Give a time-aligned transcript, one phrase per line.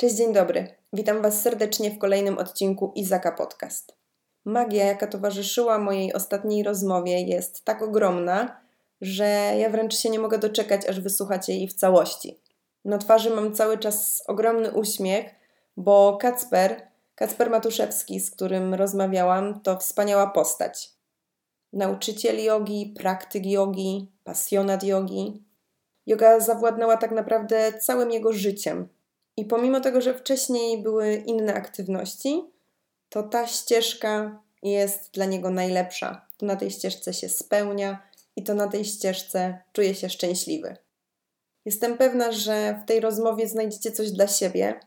[0.00, 0.68] Cześć, dzień dobry.
[0.92, 3.94] Witam Was serdecznie w kolejnym odcinku Izaka Podcast.
[4.44, 8.60] Magia, jaka towarzyszyła mojej ostatniej rozmowie, jest tak ogromna,
[9.00, 9.24] że
[9.58, 12.40] ja wręcz się nie mogę doczekać, aż wysłuchacie jej w całości.
[12.84, 15.34] Na twarzy mam cały czas ogromny uśmiech,
[15.76, 20.90] bo Kacper, Kacper Matuszewski, z którym rozmawiałam, to wspaniała postać.
[21.72, 25.42] Nauczyciel jogi, praktyk jogi, pasjonat jogi.
[26.06, 28.88] Yoga zawładnęła tak naprawdę całym jego życiem–
[29.36, 32.44] i pomimo tego, że wcześniej były inne aktywności,
[33.08, 36.26] to ta ścieżka jest dla niego najlepsza.
[36.42, 38.02] Na tej ścieżce się spełnia
[38.36, 40.76] i to na tej ścieżce czuje się szczęśliwy.
[41.64, 44.80] Jestem pewna, że w tej rozmowie znajdziecie coś dla siebie,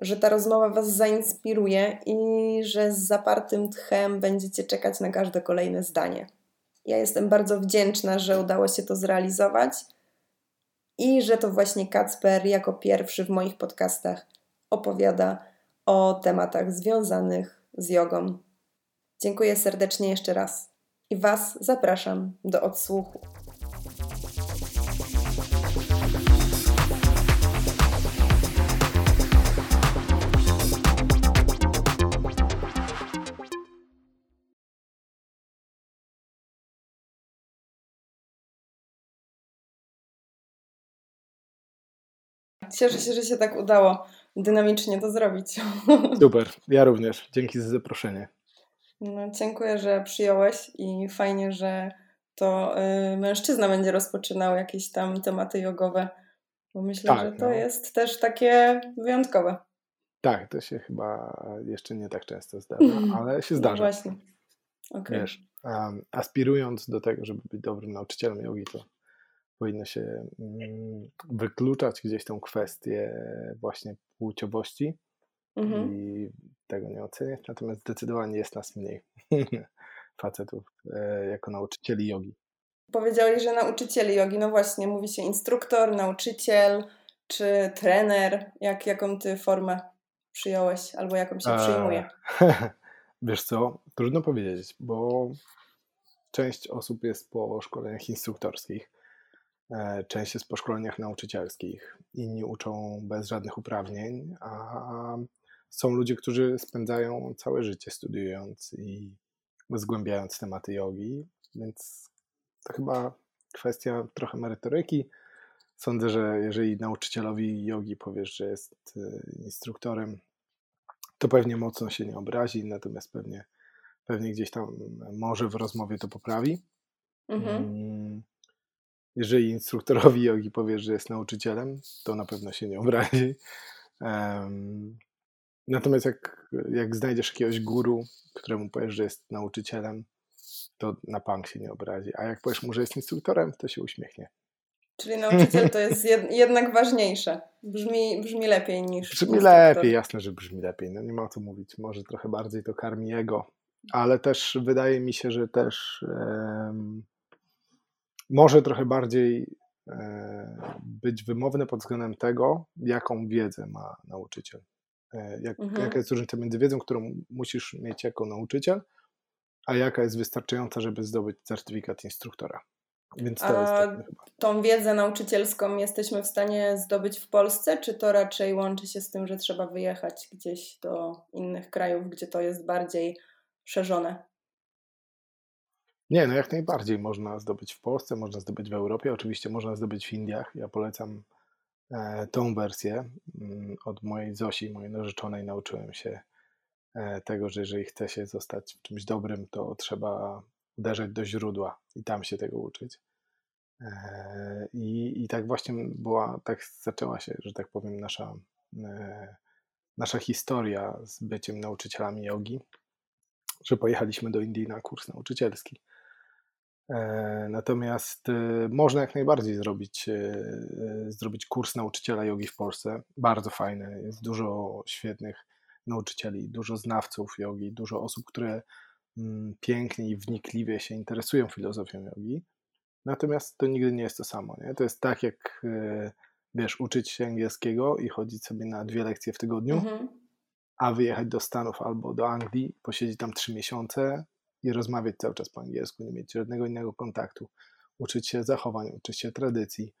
[0.00, 2.16] że ta rozmowa Was zainspiruje i
[2.64, 6.26] że z zapartym tchem będziecie czekać na każde kolejne zdanie.
[6.84, 9.72] Ja jestem bardzo wdzięczna, że udało się to zrealizować
[10.98, 14.26] i że to właśnie Kacper jako pierwszy w moich podcastach
[14.70, 15.44] opowiada
[15.86, 18.38] o tematach związanych z jogą.
[19.22, 20.70] Dziękuję serdecznie jeszcze raz
[21.10, 23.20] i Was zapraszam do odsłuchu.
[42.76, 45.60] Cieszę się, że się tak udało dynamicznie to zrobić.
[46.20, 47.28] Super, ja również.
[47.32, 48.28] Dzięki za zaproszenie.
[49.00, 51.90] No, dziękuję, że przyjąłeś i fajnie, że
[52.34, 52.78] to
[53.12, 56.08] y, mężczyzna będzie rozpoczynał jakieś tam tematy jogowe,
[56.74, 57.52] bo myślę, tak, że to no.
[57.52, 59.56] jest też takie wyjątkowe.
[60.20, 62.84] Tak, to się chyba jeszcze nie tak często zdarza,
[63.18, 63.84] ale się no zdarza.
[63.84, 64.14] No właśnie.
[64.90, 65.20] Okay.
[65.20, 68.84] Wiesz, um, aspirując do tego, żeby być dobrym nauczycielem jogi, to
[69.58, 73.24] powinno się mm, wykluczać gdzieś tą kwestię
[73.60, 74.94] właśnie płciowości
[75.56, 75.94] mhm.
[75.94, 76.28] i
[76.66, 79.04] tego nie oceniać, natomiast zdecydowanie jest nas mniej
[80.22, 82.34] facetów e, jako nauczycieli jogi.
[82.92, 86.84] Powiedziałeś, że nauczycieli jogi, no właśnie, mówi się instruktor, nauczyciel
[87.26, 88.50] czy trener.
[88.60, 89.80] Jak, jaką ty formę
[90.32, 92.08] przyjąłeś albo jaką się przyjmuje?
[93.22, 95.30] Wiesz co, trudno powiedzieć, bo
[96.30, 98.95] część osób jest po szkoleniach instruktorskich, E,
[100.08, 105.16] część jest po szkoleniach nauczycielskich, inni uczą bez żadnych uprawnień, a
[105.70, 109.14] są ludzie, którzy spędzają całe życie studiując i
[109.70, 112.10] zgłębiając tematy jogi, więc
[112.64, 113.14] to chyba
[113.52, 115.08] kwestia trochę merytoryki.
[115.76, 119.00] Sądzę, że jeżeli nauczycielowi jogi powiesz, że jest e,
[119.44, 120.18] instruktorem,
[121.18, 123.44] to pewnie mocno się nie obrazi, natomiast pewnie,
[124.04, 124.76] pewnie gdzieś tam
[125.12, 126.62] może w rozmowie to poprawi.
[127.28, 128.22] Mhm.
[129.16, 133.34] Jeżeli instruktorowi jogi powiesz, że jest nauczycielem, to na pewno się nie obrazi.
[134.00, 134.98] Um,
[135.68, 140.04] natomiast jak, jak znajdziesz jakiegoś guru, któremu powiesz, że jest nauczycielem,
[140.78, 142.10] to na punk się nie obrazi.
[142.14, 144.28] A jak powiesz mu, że jest instruktorem, to się uśmiechnie.
[144.96, 147.40] Czyli nauczyciel to jest jed, jednak ważniejsze.
[147.62, 149.10] Brzmi, brzmi lepiej niż.
[149.10, 149.42] Brzmi instruktor.
[149.42, 150.90] lepiej, jasne, że brzmi lepiej.
[150.90, 151.78] No nie ma o co mówić.
[151.78, 153.50] Może trochę bardziej to karmi jego,
[153.92, 156.04] ale też wydaje mi się, że też.
[156.08, 157.04] Um,
[158.30, 159.56] może trochę bardziej
[159.88, 164.60] e, być wymowny pod względem tego, jaką wiedzę ma nauczyciel.
[165.14, 165.82] E, jak, mhm.
[165.82, 168.82] Jaka jest różnica między wiedzą, którą musisz mieć jako nauczyciel,
[169.66, 172.60] a jaka jest wystarczająca, żeby zdobyć certyfikat instruktora.
[173.16, 177.94] Więc to a jest tak, tą wiedzę nauczycielską jesteśmy w stanie zdobyć w Polsce, czy
[177.94, 182.40] to raczej łączy się z tym, że trzeba wyjechać gdzieś do innych krajów, gdzie to
[182.40, 183.16] jest bardziej
[183.64, 184.24] szerzone?
[186.10, 190.06] Nie, no jak najbardziej można zdobyć w Polsce, można zdobyć w Europie, oczywiście można zdobyć
[190.06, 190.52] w Indiach.
[190.54, 191.22] Ja polecam
[191.90, 193.10] e, tą wersję.
[193.40, 196.20] Mm, od mojej Zosi, mojej narzeczonej, nauczyłem się
[196.94, 200.42] e, tego, że jeżeli chce się zostać w czymś dobrym, to trzeba
[200.78, 203.00] uderzać do źródła i tam się tego uczyć.
[203.80, 208.34] E, I, i tak właśnie była, tak zaczęła się, że tak powiem, nasza,
[209.98, 212.60] nasza historia z byciem nauczycielami jogi,
[213.64, 215.80] że pojechaliśmy do Indii na kurs nauczycielski.
[216.90, 218.32] E, natomiast e,
[218.70, 220.44] można jak najbardziej zrobić, e,
[221.08, 223.02] zrobić kurs nauczyciela jogi w Polsce.
[223.16, 224.02] Bardzo fajny.
[224.04, 225.36] Jest dużo świetnych
[225.86, 228.62] nauczycieli, dużo znawców jogi, dużo osób, które
[229.18, 232.44] mm, pięknie i wnikliwie się interesują filozofią jogi.
[233.04, 234.56] Natomiast to nigdy nie jest to samo.
[234.60, 234.74] Nie?
[234.74, 235.62] To jest tak, jak
[236.54, 240.08] wiesz, uczyć się angielskiego i chodzić sobie na dwie lekcje w tygodniu, mhm.
[240.78, 244.24] a wyjechać do Stanów albo do Anglii, posiedzieć tam trzy miesiące,
[244.66, 247.48] i rozmawiać cały czas po angielsku, nie mieć żadnego innego kontaktu,
[247.98, 249.94] uczyć się zachowań, uczyć się tradycji,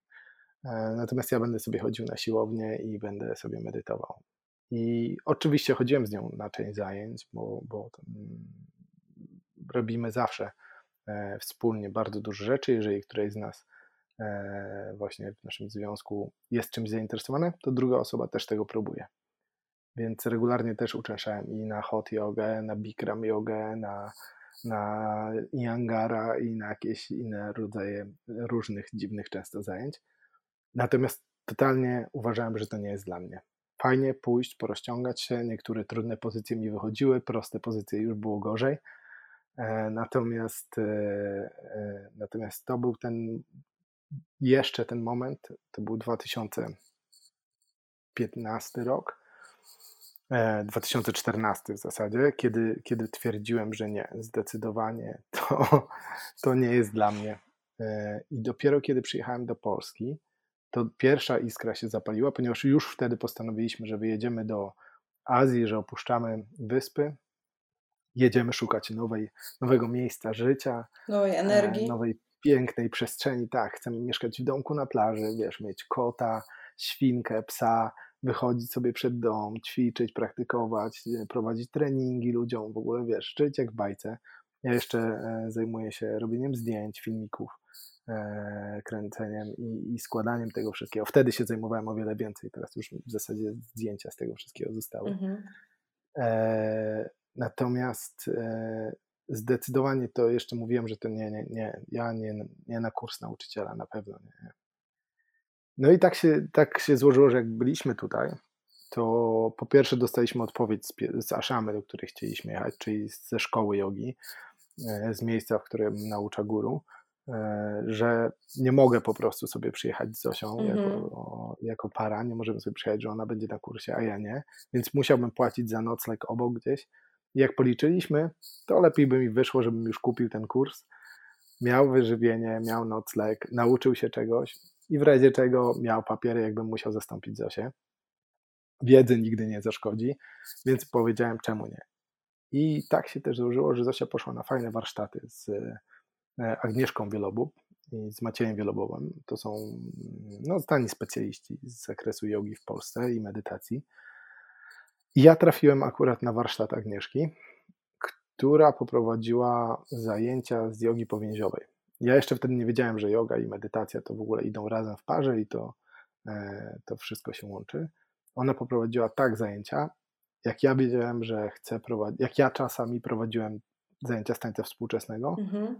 [0.64, 4.22] E, natomiast ja będę sobie chodził na siłownię i będę sobie medytował.
[4.70, 7.90] I oczywiście chodziłem z nią na część zajęć, bo, bo
[9.74, 10.50] robimy zawsze
[11.08, 12.72] e, wspólnie bardzo dużo rzeczy.
[12.72, 13.66] Jeżeli któreś z nas
[14.94, 19.06] właśnie w naszym związku jest czymś zainteresowane, to druga osoba też tego próbuje.
[19.98, 24.12] Więc regularnie też uczęszczałem i na hot jogę, na bikram jogę, na,
[24.64, 30.00] na yangara i na jakieś inne rodzaje różnych dziwnych często zajęć.
[30.74, 33.40] Natomiast totalnie uważałem, że to nie jest dla mnie.
[33.82, 38.78] Fajnie pójść, porozciągać się, niektóre trudne pozycje mi wychodziły, proste pozycje już było gorzej.
[39.56, 41.50] E, natomiast, e,
[42.16, 43.42] natomiast to był ten
[44.40, 49.17] jeszcze ten moment, to był 2015 rok,
[50.64, 55.88] 2014 e, w zasadzie, kiedy, kiedy twierdziłem, że nie, zdecydowanie to,
[56.42, 57.38] to nie jest dla mnie.
[57.80, 60.18] E, I dopiero kiedy przyjechałem do Polski,
[60.70, 64.72] to pierwsza iskra się zapaliła, ponieważ już wtedy postanowiliśmy, że wyjedziemy do
[65.24, 67.16] Azji, że opuszczamy wyspy,
[68.14, 69.30] jedziemy szukać nowej,
[69.60, 74.86] nowego miejsca życia, nowej energii, e, nowej pięknej przestrzeni, tak, chcemy mieszkać w domku na
[74.86, 76.42] plaży, wiesz, mieć kota,
[76.76, 83.34] świnkę, psa, wychodzić sobie przed dom, ćwiczyć, praktykować, e, prowadzić treningi ludziom, w ogóle, wiesz,
[83.38, 84.18] żyć jak w bajce.
[84.62, 87.50] Ja jeszcze e, zajmuję się robieniem zdjęć, filmików,
[88.08, 91.06] e, kręceniem i, i, składaniem tego wszystkiego.
[91.06, 95.10] Wtedy się zajmowałem o wiele więcej, teraz już w zasadzie zdjęcia z tego wszystkiego zostały.
[95.10, 95.42] Mhm.
[97.36, 98.30] Natomiast
[99.28, 102.34] zdecydowanie to jeszcze mówiłem, że to nie, nie, nie, ja nie,
[102.66, 104.50] nie na kurs nauczyciela, na pewno nie.
[105.78, 108.30] No i tak się, tak się złożyło, że jak byliśmy tutaj,
[108.90, 109.02] to
[109.56, 110.92] po pierwsze dostaliśmy odpowiedź z,
[111.26, 114.16] z Aszamy, do której chcieliśmy jechać, czyli ze szkoły jogi,
[114.88, 116.82] e, z miejsca, w którym naucza guru,
[117.28, 120.76] e, że nie mogę po prostu sobie przyjechać z Zosią mm -hmm.
[120.76, 124.42] jako, jako para, nie możemy sobie przyjechać, że ona będzie na kursie, a ja nie,
[124.72, 126.88] więc musiałbym płacić za nocleg obok gdzieś,
[127.34, 128.30] jak policzyliśmy,
[128.66, 130.86] to lepiej by mi wyszło, żebym już kupił ten kurs,
[131.60, 134.54] miał wyżywienie, miał nocleg, nauczył się czegoś
[134.88, 137.70] i w razie czego miał papiery, jakbym musiał zastąpić Zosię.
[138.82, 140.16] Wiedzy nigdy nie zaszkodzi,
[140.66, 141.80] więc powiedziałem, czemu nie.
[142.52, 145.50] I tak się też złożyło, że Zosia poszła na fajne warsztaty z
[146.38, 147.54] Agnieszką Wielobub
[147.92, 149.10] i z Maciejem Wielobowem.
[149.26, 149.80] To są
[150.40, 153.82] no, znani specjaliści z zakresu jogi w Polsce i medytacji.
[155.14, 157.28] I ja trafiłem akurat na warsztat Agnieszki,
[157.98, 161.64] która poprowadziła zajęcia z jogi powięziowej.
[162.00, 165.04] Ja jeszcze wtedy nie wiedziałem, że yoga i medytacja to w ogóle idą razem w
[165.04, 165.74] parze i to,
[166.28, 167.88] e, to wszystko się łączy.
[168.34, 169.90] Ona poprowadziła tak zajęcia,
[170.44, 173.60] jak ja wiedziałem, że chcę prowadzić, jak ja czasami prowadziłem
[174.02, 175.76] zajęcia z tańca współczesnego mhm.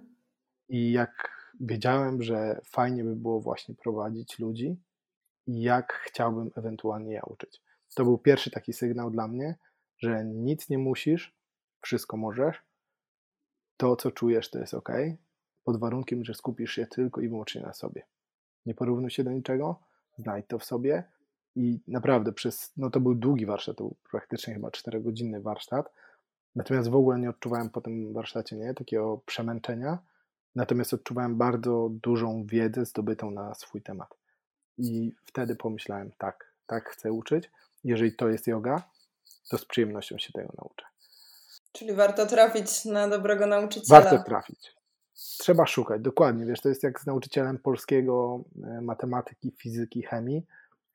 [0.69, 4.81] i jak wiedziałem, że fajnie by było właśnie prowadzić ludzi
[5.47, 7.63] i jak chciałbym ewentualnie je uczyć.
[7.95, 9.59] To był pierwszy taki sygnał dla mnie,
[9.99, 11.37] że nic nie musisz,
[11.81, 12.63] wszystko możesz.
[13.77, 14.89] To, co czujesz, to jest ok,
[15.69, 18.03] pod warunkiem, że skupisz się tylko i wyłącznie na sobie.
[18.67, 19.81] Nie porównuj się do niczego,
[20.19, 21.05] znajdź to w sobie
[21.57, 25.93] i naprawdę przez, no to był długi warsztat, to był praktycznie chyba 4-godzinny warsztat,
[26.55, 29.99] natomiast w ogóle nie odczuwałem po tym warsztacie nie, takiego przemęczenia,
[30.55, 34.15] natomiast odczuwałem bardzo dużą wiedzę zdobytą na swój temat.
[34.79, 37.51] I wtedy pomyślałem, tak, tak chcę uczyć.
[37.85, 38.83] Jeżeli to jest yoga,
[39.51, 40.87] to z przyjemnością się tego nauczę.
[41.73, 44.01] Czyli warto trafić na dobrego nauczyciela.
[44.01, 44.78] Warto trafić.
[45.19, 46.47] Trzeba szukać, dokładnie.
[46.47, 50.47] Wiesz, to jest jak z nauczycielem polskiego, e, matematyki, fizyki, chemii.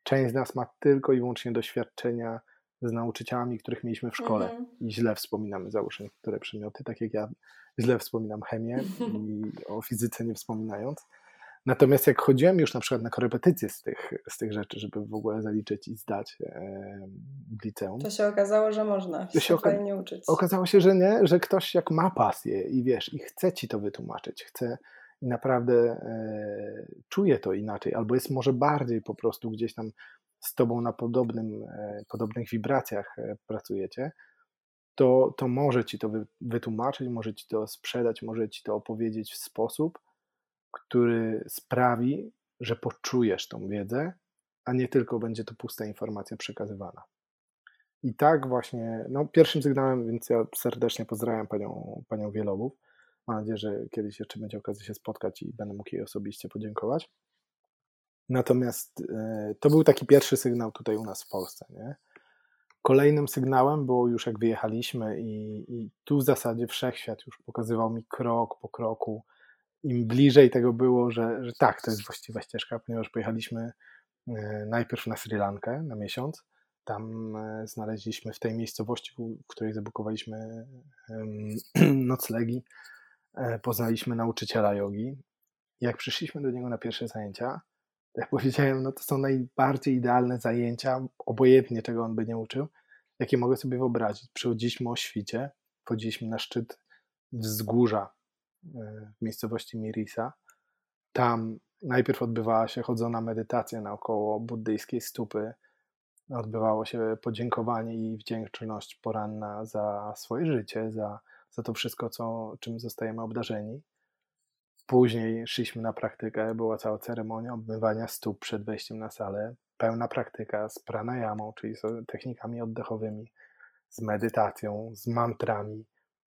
[0.04, 2.40] Część z nas ma tylko i wyłącznie doświadczenia
[2.82, 4.66] z nauczycielami, których mieliśmy w szkole mhm.
[4.80, 7.30] i źle wspominamy, załóżmy, niektóre przedmioty, tak jak ja
[7.80, 8.84] źle wspominam chemię
[9.28, 11.06] i o fizyce nie wspominając.
[11.66, 15.14] Natomiast jak chodziłem już na przykład na korepetycje z tych, z tych rzeczy, żeby w
[15.14, 17.08] ogóle zaliczyć i zdać e,
[17.66, 18.02] liceum.
[18.02, 20.24] To się okazało, że można to się oka- nie uczyć.
[20.28, 23.80] Okazało się, że nie, że ktoś jak ma pasję i wiesz, i chce ci to
[23.80, 24.78] wytłumaczyć, chce
[25.22, 29.92] i naprawdę e, czuje to inaczej, albo jest może bardziej po prostu gdzieś tam
[30.40, 34.12] z tobą na podobnym, e, podobnych wibracjach e, pracujecie,
[34.96, 39.38] to, to może ci to wytłumaczyć, może ci to sprzedać, może ci to opowiedzieć w
[39.38, 40.00] sposób,
[40.74, 44.14] który sprawi, że poczujesz tą wiedzę,
[44.66, 47.04] a nie tylko będzie to pusta informacja przekazywana.
[48.04, 52.74] I tak właśnie, no pierwszym sygnałem, więc ja serdecznie pozdrawiam panią, panią Wielowów.
[53.28, 57.12] Mam nadzieję, że kiedyś jeszcze będzie okazja się spotkać i będę mógł jej osobiście podziękować.
[58.30, 61.66] Natomiast y, to był taki pierwszy sygnał tutaj u nas w Polsce.
[61.70, 61.96] Nie?
[62.82, 68.06] Kolejnym sygnałem było już jak wyjechaliśmy i, i tu w zasadzie wszechświat już pokazywał mi
[68.06, 69.24] krok po kroku,
[69.84, 73.72] im bliżej tego było, że, że tak, to jest właściwa ścieżka, ponieważ pojechaliśmy
[74.28, 76.44] e, najpierw na Sri Lankę na miesiąc.
[76.84, 80.68] Tam e, znaleźliśmy w tej miejscowości, w której zabukowaliśmy
[82.14, 82.64] noclegi,
[83.36, 85.18] e, poznaliśmy nauczyciela jogi.
[85.82, 87.62] Jak przyszliśmy do niego na pierwsze zajęcia,
[88.16, 92.68] jak powiedziałem, no to są najbardziej idealne zajęcia, obojętnie czego on by nie uczył,
[93.20, 94.30] jakie mogę sobie wyobrazić.
[94.34, 95.50] Przychodziliśmy o świcie,
[95.86, 96.80] wchodziliśmy na szczyt
[97.32, 98.10] wzgórza
[99.18, 100.34] w miejscowości Mirisa.
[101.14, 105.54] Tam najpierw odbywała się chodzona medytacja naokoło buddyjskiej stupy.
[106.30, 111.20] Odbywało się podziękowanie i wdzięczność poranna za swoje życie, za,
[111.52, 113.82] za to wszystko, co, czym zostajemy obdarzeni.
[114.88, 120.70] Później szliśmy na praktykę, była cała ceremonia obmywania stóp przed wejściem na salę, pełna praktyka
[120.70, 123.32] z pranayamą, czyli z technikami oddechowymi,
[123.90, 125.86] z medytacją, z mantrami,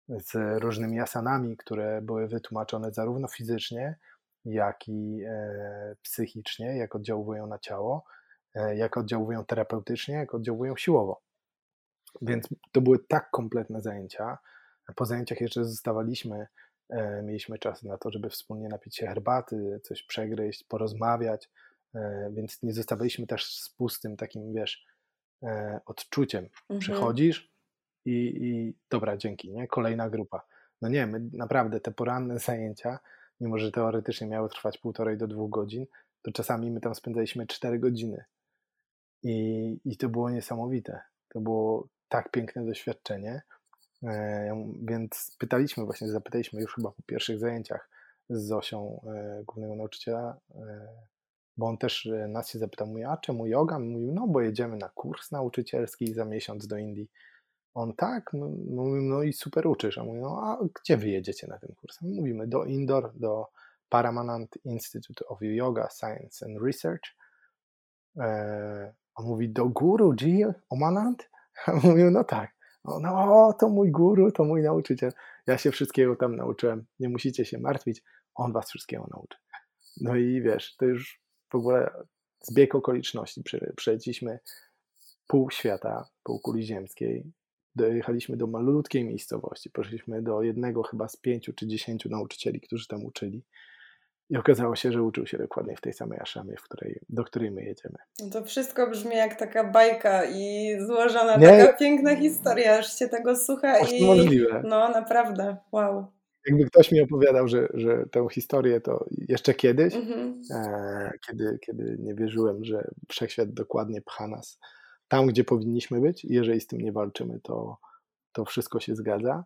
[0.08, 3.96] z różnymi asanami, które były wytłumaczone zarówno fizycznie,
[4.44, 8.04] jak i e, psychicznie, jak oddziałują na ciało,
[8.54, 11.22] e, jak oddziałują terapeutycznie, jak oddziałują siłowo.
[12.22, 14.38] Więc to były tak kompletne zajęcia.
[14.96, 16.46] Po zajęciach jeszcze zostawaliśmy,
[16.90, 21.50] e, mieliśmy czas na to, żeby wspólnie napić się herbaty, coś przegryźć, porozmawiać,
[22.30, 24.86] więc nie zostawaliśmy też z pustym takim, wiesz,
[25.86, 26.44] odczuciem.
[26.44, 26.80] Mhm.
[26.80, 27.55] Przychodzisz,
[28.06, 29.68] i, i dobra, dzięki, nie?
[29.68, 30.46] Kolejna grupa.
[30.82, 32.98] No nie, my naprawdę te poranne zajęcia,
[33.40, 35.86] mimo że teoretycznie miały trwać półtorej do dwóch godzin,
[36.22, 38.24] to czasami my tam spędzaliśmy cztery godziny.
[39.22, 41.00] I, I to było niesamowite.
[41.28, 43.42] To było tak piękne doświadczenie.
[44.02, 47.90] E, więc pytaliśmy właśnie, zapytaliśmy już chyba po pierwszych zajęciach
[48.30, 50.88] z Zosią, e, głównego nauczyciela, e,
[51.56, 53.78] bo on też nas się zapytał, mówi, a czemu yoga?
[53.78, 57.10] Mówił, no bo jedziemy na kurs nauczycielski za miesiąc do Indii.
[57.76, 58.48] On tak, no,
[59.00, 59.98] no, i super uczysz.
[59.98, 62.00] A mówi, no a gdzie wy jedziecie na ten kurs?
[62.02, 63.46] Mówimy do Indoor, do
[63.88, 67.16] Paramanant Institute of Yoga, Science and Research.
[68.20, 70.54] E, on mówi, do guru G.
[70.70, 71.30] Omanant?
[71.66, 72.50] A mówił, no tak.
[72.84, 75.12] No, to mój guru, to mój nauczyciel.
[75.46, 76.86] Ja się wszystkiego tam nauczyłem.
[76.98, 78.02] Nie musicie się martwić,
[78.34, 79.38] on was wszystkiego nauczy.
[80.00, 81.90] No i wiesz, to już w ogóle
[82.40, 83.42] zbieg okoliczności.
[83.76, 84.38] Przeleciliśmy
[85.26, 87.32] pół świata, pół kuli ziemskiej,
[87.76, 93.04] dojechaliśmy do malutkiej miejscowości, poszliśmy do jednego chyba z pięciu czy dziesięciu nauczycieli, którzy tam
[93.04, 93.42] uczyli.
[94.30, 97.50] I okazało się, że uczył się dokładnie w tej samej aszramie, w której, do której
[97.50, 97.96] my jedziemy.
[98.20, 101.48] No to wszystko brzmi jak taka bajka i złożona Nie?
[101.48, 103.80] taka piękna historia, aż się tego słucha.
[103.80, 104.06] Aż i...
[104.06, 104.62] możliwe.
[104.64, 106.06] No naprawdę, wow.
[106.46, 110.42] Jakby ktoś mi opowiadał, że, że tę historię to jeszcze kiedyś, mhm.
[110.50, 114.58] e, kiedy, kiedy nie wierzyłem, że wszechświat dokładnie pcha nas
[115.08, 117.78] tam, gdzie powinniśmy być jeżeli z tym nie walczymy, to,
[118.32, 119.44] to wszystko się zgadza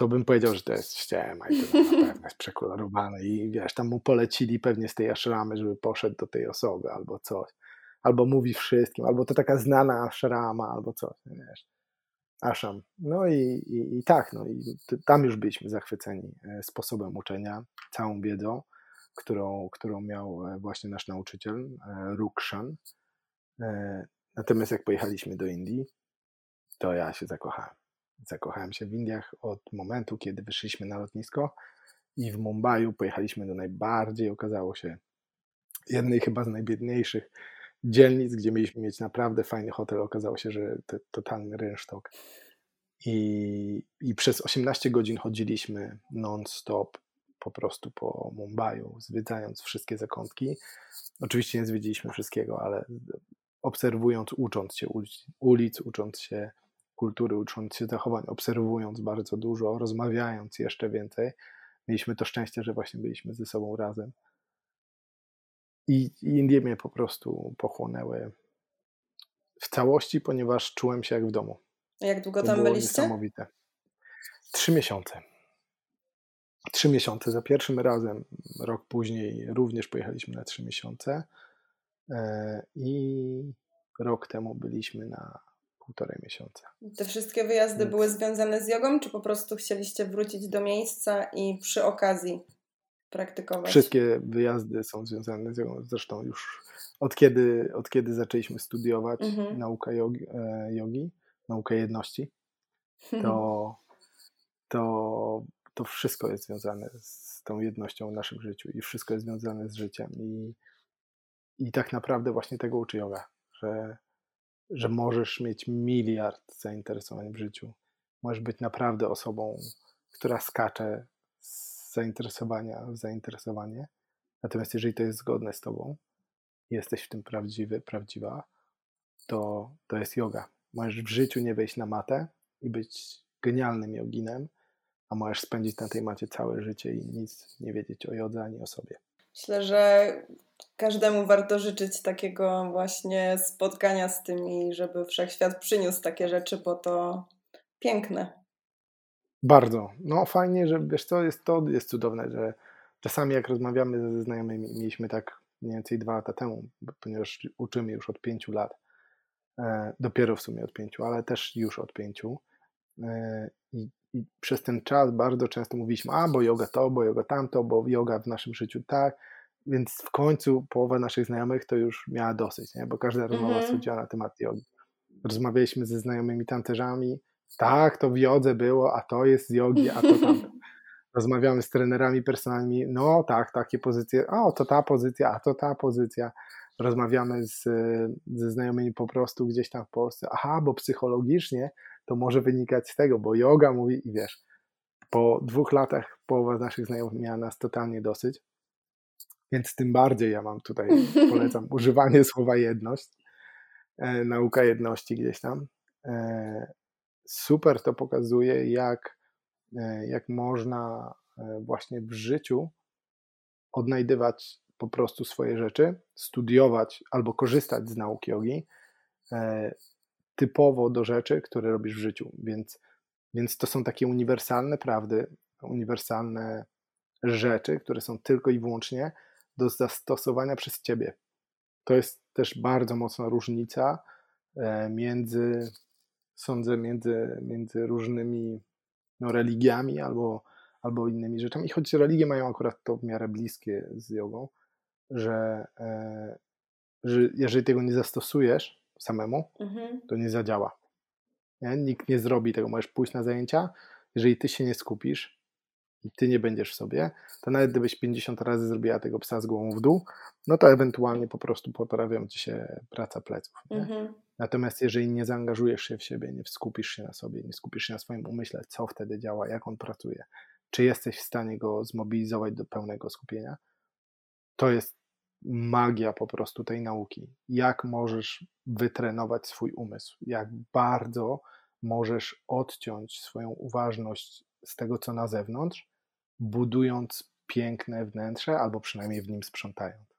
[0.00, 3.74] to bym powiedział, że to jest ściema i to na pewno jest przekolorowane i wiesz,
[3.74, 7.50] tam mu polecili pewnie z tej aszramy, żeby poszedł do tej osoby albo coś.
[8.02, 11.66] Albo mówi wszystkim, albo to taka znana aszrama, albo coś, wiesz.
[12.42, 12.82] Ashram.
[12.98, 13.34] No i,
[13.66, 18.62] i, i tak, no i tam już byliśmy zachwyceni e, sposobem uczenia, całą wiedzą,
[19.16, 22.76] którą, którą miał e, właśnie nasz nauczyciel, e, Rukshan.
[24.36, 25.86] Natomiast jak pojechaliśmy do Indii,
[26.78, 27.74] to ja się zakochałem.
[28.26, 31.54] Zakochałem się w Indiach od momentu, kiedy wyszliśmy na lotnisko
[32.16, 34.96] i w Mumbai pojechaliśmy do najbardziej, okazało się,
[35.86, 37.30] jednej chyba z najbiedniejszych
[37.84, 40.00] dzielnic, gdzie mieliśmy mieć naprawdę fajny hotel.
[40.00, 42.10] Okazało się, że to totalny rynsztok.
[43.06, 46.98] I, I przez 18 godzin chodziliśmy non-stop
[47.38, 50.56] po prostu po Mumbai, zwiedzając wszystkie zakątki.
[51.20, 52.84] Oczywiście nie zwiedziliśmy wszystkiego, ale
[53.62, 54.86] obserwując, ucząc się
[55.40, 56.50] ulic, ucząc się
[56.96, 61.32] kultury, ucząc się zachowań, obserwując bardzo dużo, rozmawiając jeszcze więcej.
[61.88, 64.12] Mieliśmy to szczęście, że właśnie byliśmy ze sobą razem.
[65.88, 68.32] I, Indie mnie po prostu pochłonęły
[69.60, 71.58] w całości, ponieważ czułem się jak w domu.
[72.00, 73.02] Jak długo tam byliście?
[73.02, 73.46] Niesamowite.
[74.52, 75.22] Trzy miesiące.
[76.72, 77.30] Trzy miesiące.
[77.30, 78.24] Za pierwszym razem,
[78.60, 81.22] rok później, również pojechaliśmy na trzy miesiące.
[82.10, 83.52] E, I
[84.00, 85.38] rok temu byliśmy na
[85.78, 86.68] półtorej miesiąca.
[86.96, 87.90] Te wszystkie wyjazdy Więc...
[87.90, 92.40] były związane z jogą, czy po prostu chcieliście wrócić do miejsca i przy okazji
[93.10, 93.70] praktykować?
[93.70, 95.82] Wszystkie wyjazdy są związane z jogą.
[95.82, 96.64] Zresztą już
[97.00, 99.58] od kiedy, od kiedy zaczęliśmy studiować mhm.
[99.58, 101.10] naukę jogi, e, jogi,
[101.48, 102.30] naukę jedności,
[103.22, 103.76] to,
[104.68, 105.42] to,
[105.74, 109.74] to wszystko jest związane z tą jednością w naszym życiu i wszystko jest związane z
[109.74, 110.10] życiem.
[110.12, 110.54] I,
[111.60, 113.96] i tak naprawdę właśnie tego uczy yoga, że
[114.70, 117.72] że możesz mieć miliard zainteresowań w życiu.
[118.22, 119.58] Możesz być naprawdę osobą,
[120.12, 121.06] która skacze
[121.40, 123.88] z zainteresowania w zainteresowanie.
[124.42, 125.96] Natomiast jeżeli to jest zgodne z tobą,
[126.70, 128.44] jesteś w tym prawdziwy, prawdziwa,
[129.26, 130.48] to, to jest yoga.
[130.74, 132.26] Możesz w życiu nie wejść na matę
[132.60, 134.48] i być genialnym joginem,
[135.08, 138.60] a możesz spędzić na tej macie całe życie i nic nie wiedzieć o jodze ani
[138.60, 138.96] o sobie.
[139.34, 140.12] Myślę, że
[140.76, 147.24] każdemu warto życzyć takiego właśnie spotkania z tymi, żeby wszechświat przyniósł takie rzeczy, bo to
[147.78, 148.32] piękne.
[149.42, 149.90] Bardzo.
[150.00, 152.54] No fajnie, że wiesz co, jest to jest cudowne, że
[153.00, 156.64] czasami jak rozmawiamy ze znajomymi, mieliśmy tak mniej więcej dwa lata temu,
[157.00, 158.74] ponieważ uczymy już od pięciu lat,
[159.58, 162.38] e, dopiero w sumie od pięciu, ale też już od pięciu.
[163.02, 167.24] E, i, I przez ten czas bardzo często mówiliśmy, a bo yoga to, bo yoga
[167.24, 169.16] tamto, bo yoga w naszym życiu tak,
[169.66, 172.86] więc w końcu połowa naszych znajomych to już miała dosyć, nie?
[172.86, 173.96] bo każda rozmowa mm -hmm.
[173.96, 174.64] na temat jogi.
[175.24, 177.20] Rozmawialiśmy ze znajomymi tancerzami,
[177.58, 180.40] tak, to w jodze było, a to jest z jogi, a to tam.
[181.14, 185.74] Rozmawiamy z trenerami personalnymi, no tak, takie pozycje, o to ta pozycja, a to ta
[185.74, 186.32] pozycja.
[186.78, 187.62] Rozmawiamy z,
[188.26, 191.70] ze znajomymi po prostu gdzieś tam w Polsce, aha, bo psychologicznie
[192.06, 194.38] to może wynikać z tego, bo yoga mówi i wiesz,
[195.10, 198.40] po dwóch latach połowa z naszych znajomych miała nas totalnie dosyć,
[199.52, 200.88] więc tym bardziej ja mam tutaj,
[201.30, 203.08] polecam używanie słowa jedność,
[203.98, 205.66] e, nauka jedności gdzieś tam.
[206.04, 206.72] E,
[207.28, 209.16] super to pokazuje, jak,
[209.78, 212.70] e, jak można e, właśnie w życiu
[213.72, 218.66] odnajdywać po prostu swoje rzeczy, studiować albo korzystać z nauki jogi
[219.32, 219.74] e,
[220.40, 222.32] typowo do rzeczy, które robisz w życiu.
[222.38, 222.78] Więc,
[223.34, 226.64] więc to są takie uniwersalne prawdy, uniwersalne
[227.22, 229.12] rzeczy, które są tylko i wyłącznie
[229.58, 231.12] do zastosowania przez ciebie.
[231.84, 233.98] To jest też bardzo mocna różnica
[234.56, 235.72] e, między,
[236.34, 238.62] sądzę, między, między różnymi
[239.20, 240.44] no, religiami albo,
[240.82, 241.68] albo innymi rzeczami.
[241.68, 244.48] Choć religie mają akurat to w miarę bliskie z jogą,
[245.10, 246.38] że, e,
[247.04, 250.00] że jeżeli tego nie zastosujesz samemu, mhm.
[250.08, 250.76] to nie zadziała.
[251.62, 251.76] Nie?
[251.76, 252.68] Nikt nie zrobi tego.
[252.68, 253.68] Możesz pójść na zajęcia,
[254.14, 255.40] jeżeli ty się nie skupisz,
[256.04, 257.10] i ty nie będziesz w sobie,
[257.42, 260.04] to nawet gdybyś 50 razy zrobiła tego psa z głową w dół,
[260.46, 263.54] no to ewentualnie po prostu poprawią ci się praca pleców.
[263.70, 264.14] Mhm.
[264.38, 267.92] Natomiast jeżeli nie zaangażujesz się w siebie, nie skupisz się na sobie, nie skupisz się
[267.92, 270.24] na swoim umyśle, co wtedy działa, jak on pracuje,
[270.70, 273.56] czy jesteś w stanie go zmobilizować do pełnego skupienia,
[274.56, 274.96] to jest
[275.42, 277.34] magia po prostu tej nauki.
[277.48, 281.40] Jak możesz wytrenować swój umysł, jak bardzo
[281.82, 285.90] możesz odciąć swoją uważność z tego, co na zewnątrz,
[286.38, 290.10] budując piękne wnętrze, albo przynajmniej w nim sprzątając.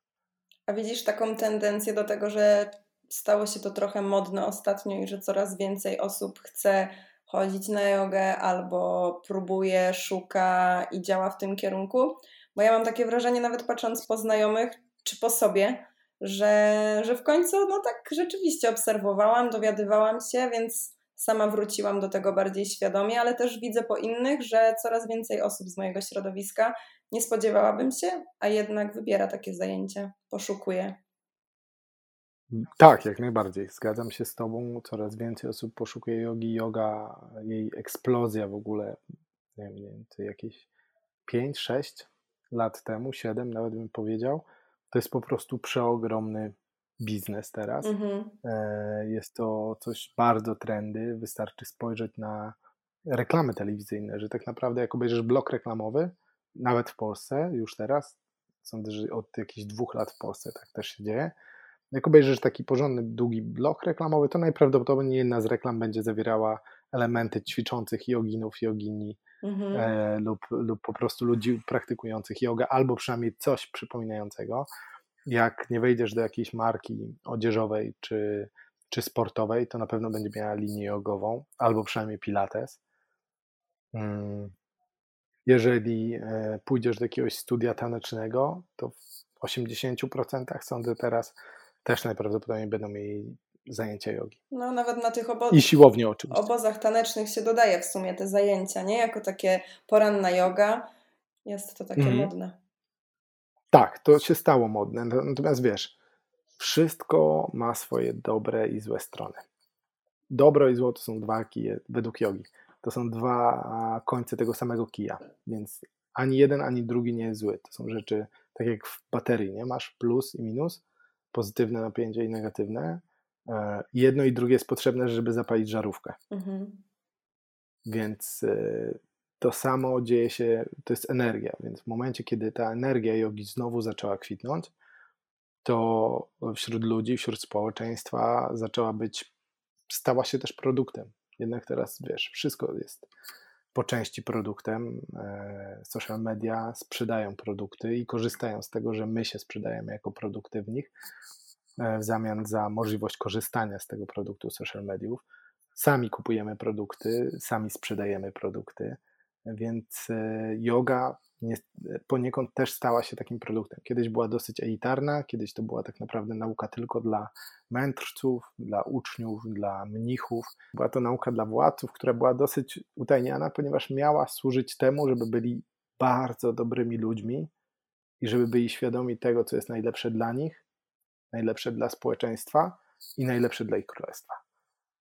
[0.65, 2.71] A widzisz taką tendencję do tego, że
[3.09, 6.87] stało się to trochę modne ostatnio i że coraz więcej osób chce
[7.25, 12.15] chodzić na jogę albo próbuje, szuka i działa w tym kierunku?
[12.55, 14.71] Bo ja mam takie wrażenie, nawet patrząc po znajomych
[15.03, 15.85] czy po sobie,
[16.21, 22.33] że, że w końcu, no tak rzeczywiście obserwowałam, dowiadywałam się, więc sama wróciłam do tego
[22.33, 26.73] bardziej świadomie, ale też widzę po innych, że coraz więcej osób z mojego środowiska
[27.11, 30.95] nie spodziewałabym się, a jednak wybiera takie zajęcia, poszukuje.
[32.77, 33.69] Tak, jak najbardziej.
[33.69, 34.81] Zgadzam się z Tobą.
[34.83, 36.53] Coraz więcej osób poszukuje jogi.
[36.53, 38.97] Yoga, jej eksplozja w ogóle,
[39.57, 40.69] nie wiem, nie wiem jakieś
[41.25, 42.07] 5, 6
[42.51, 44.43] lat temu, 7 nawet bym powiedział,
[44.91, 46.53] to jest po prostu przeogromny
[47.01, 47.85] biznes teraz.
[47.85, 48.29] Mhm.
[48.43, 51.17] E, jest to coś bardzo trendy.
[51.17, 52.53] Wystarczy spojrzeć na
[53.05, 56.09] reklamy telewizyjne, że tak naprawdę jak obejrzysz blok reklamowy,
[56.55, 58.17] nawet w Polsce już teraz,
[58.61, 61.31] sądzę, że od jakichś dwóch lat w Polsce tak też się dzieje,
[61.91, 66.59] jak obejrzysz taki porządny, długi blok reklamowy, to najprawdopodobniej jedna z reklam będzie zawierała
[66.91, 69.75] elementy ćwiczących joginów, jogini mhm.
[69.75, 74.65] e, lub, lub po prostu ludzi praktykujących jogę, albo przynajmniej coś przypominającego
[75.25, 78.49] jak nie wejdziesz do jakiejś marki odzieżowej czy,
[78.89, 82.81] czy sportowej, to na pewno będzie miała linię jogową, albo przynajmniej pilates.
[83.93, 84.49] Mm.
[85.45, 91.33] Jeżeli e, pójdziesz do jakiegoś studia tanecznego, to w 80% sądzę teraz
[91.83, 94.37] też najprawdopodobniej będą mieli zajęcia jogi.
[94.51, 95.53] No nawet na tych obozach.
[95.53, 96.43] I siłownie oczywiście.
[96.43, 98.97] obozach tanecznych się dodaje w sumie te zajęcia, nie?
[98.97, 100.87] Jako takie poranna yoga.
[101.45, 102.17] Jest to takie mm.
[102.17, 102.51] modne.
[103.69, 105.05] Tak, to się stało modne.
[105.05, 105.97] Natomiast wiesz,
[106.57, 109.33] wszystko ma swoje dobre i złe strony.
[110.29, 112.43] Dobro i zło to są dwa kije, według jogi.
[112.81, 115.81] To są dwa końce tego samego kija, więc
[116.13, 117.57] ani jeden, ani drugi nie jest zły.
[117.57, 119.65] To są rzeczy, tak jak w baterii, nie?
[119.65, 120.83] Masz plus i minus,
[121.31, 122.99] pozytywne napięcie i negatywne.
[123.47, 126.13] E, jedno i drugie jest potrzebne, żeby zapalić żarówkę.
[126.31, 126.83] Mhm.
[127.85, 128.99] Więc e,
[129.39, 133.81] to samo dzieje się, to jest energia, więc w momencie, kiedy ta energia jogi znowu
[133.81, 134.71] zaczęła kwitnąć,
[135.63, 139.33] to wśród ludzi, wśród społeczeństwa zaczęła być,
[139.91, 141.11] stała się też produktem.
[141.39, 143.07] Jednak teraz, wiesz, wszystko jest
[143.73, 145.01] po części produktem.
[145.15, 150.63] E, social media sprzedają produkty i korzystają z tego, że my się sprzedajemy jako produkty
[150.63, 150.91] w nich
[151.77, 155.23] w zamian za możliwość korzystania z tego produktu social mediów.
[155.75, 158.95] Sami kupujemy produkty, sami sprzedajemy produkty
[159.45, 161.17] więc e, yoga
[162.07, 163.79] poniekąd też stała się takim produktem.
[163.83, 167.29] Kiedyś była dosyć elitarna, kiedyś to była tak naprawdę nauka tylko dla
[167.71, 170.45] mędrców, dla uczniów, dla mnichów.
[170.73, 175.63] Była to nauka dla władców, która była dosyć utajniana, ponieważ miała służyć temu, żeby byli
[175.99, 177.47] bardzo dobrymi ludźmi
[178.21, 180.65] i żeby byli świadomi tego, co jest najlepsze dla nich,
[181.33, 182.77] najlepsze dla społeczeństwa
[183.17, 184.33] i najlepsze dla ich królestwa.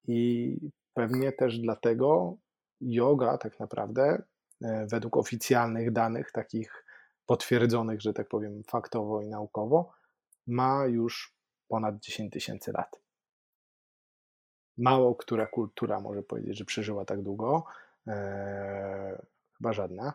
[0.08, 0.56] I
[0.94, 2.36] pewnie też dlatego
[2.80, 4.22] yoga tak naprawdę
[4.62, 6.84] e, według oficjalnych danych, takich
[7.26, 9.92] potwierdzonych, że tak powiem, faktowo i naukowo,
[10.46, 11.34] ma już
[11.68, 13.00] ponad 10 tysięcy lat.
[14.78, 17.64] Mało która kultura może powiedzieć, że przeżyła tak długo,
[18.06, 19.22] e,
[19.58, 20.14] chyba żadna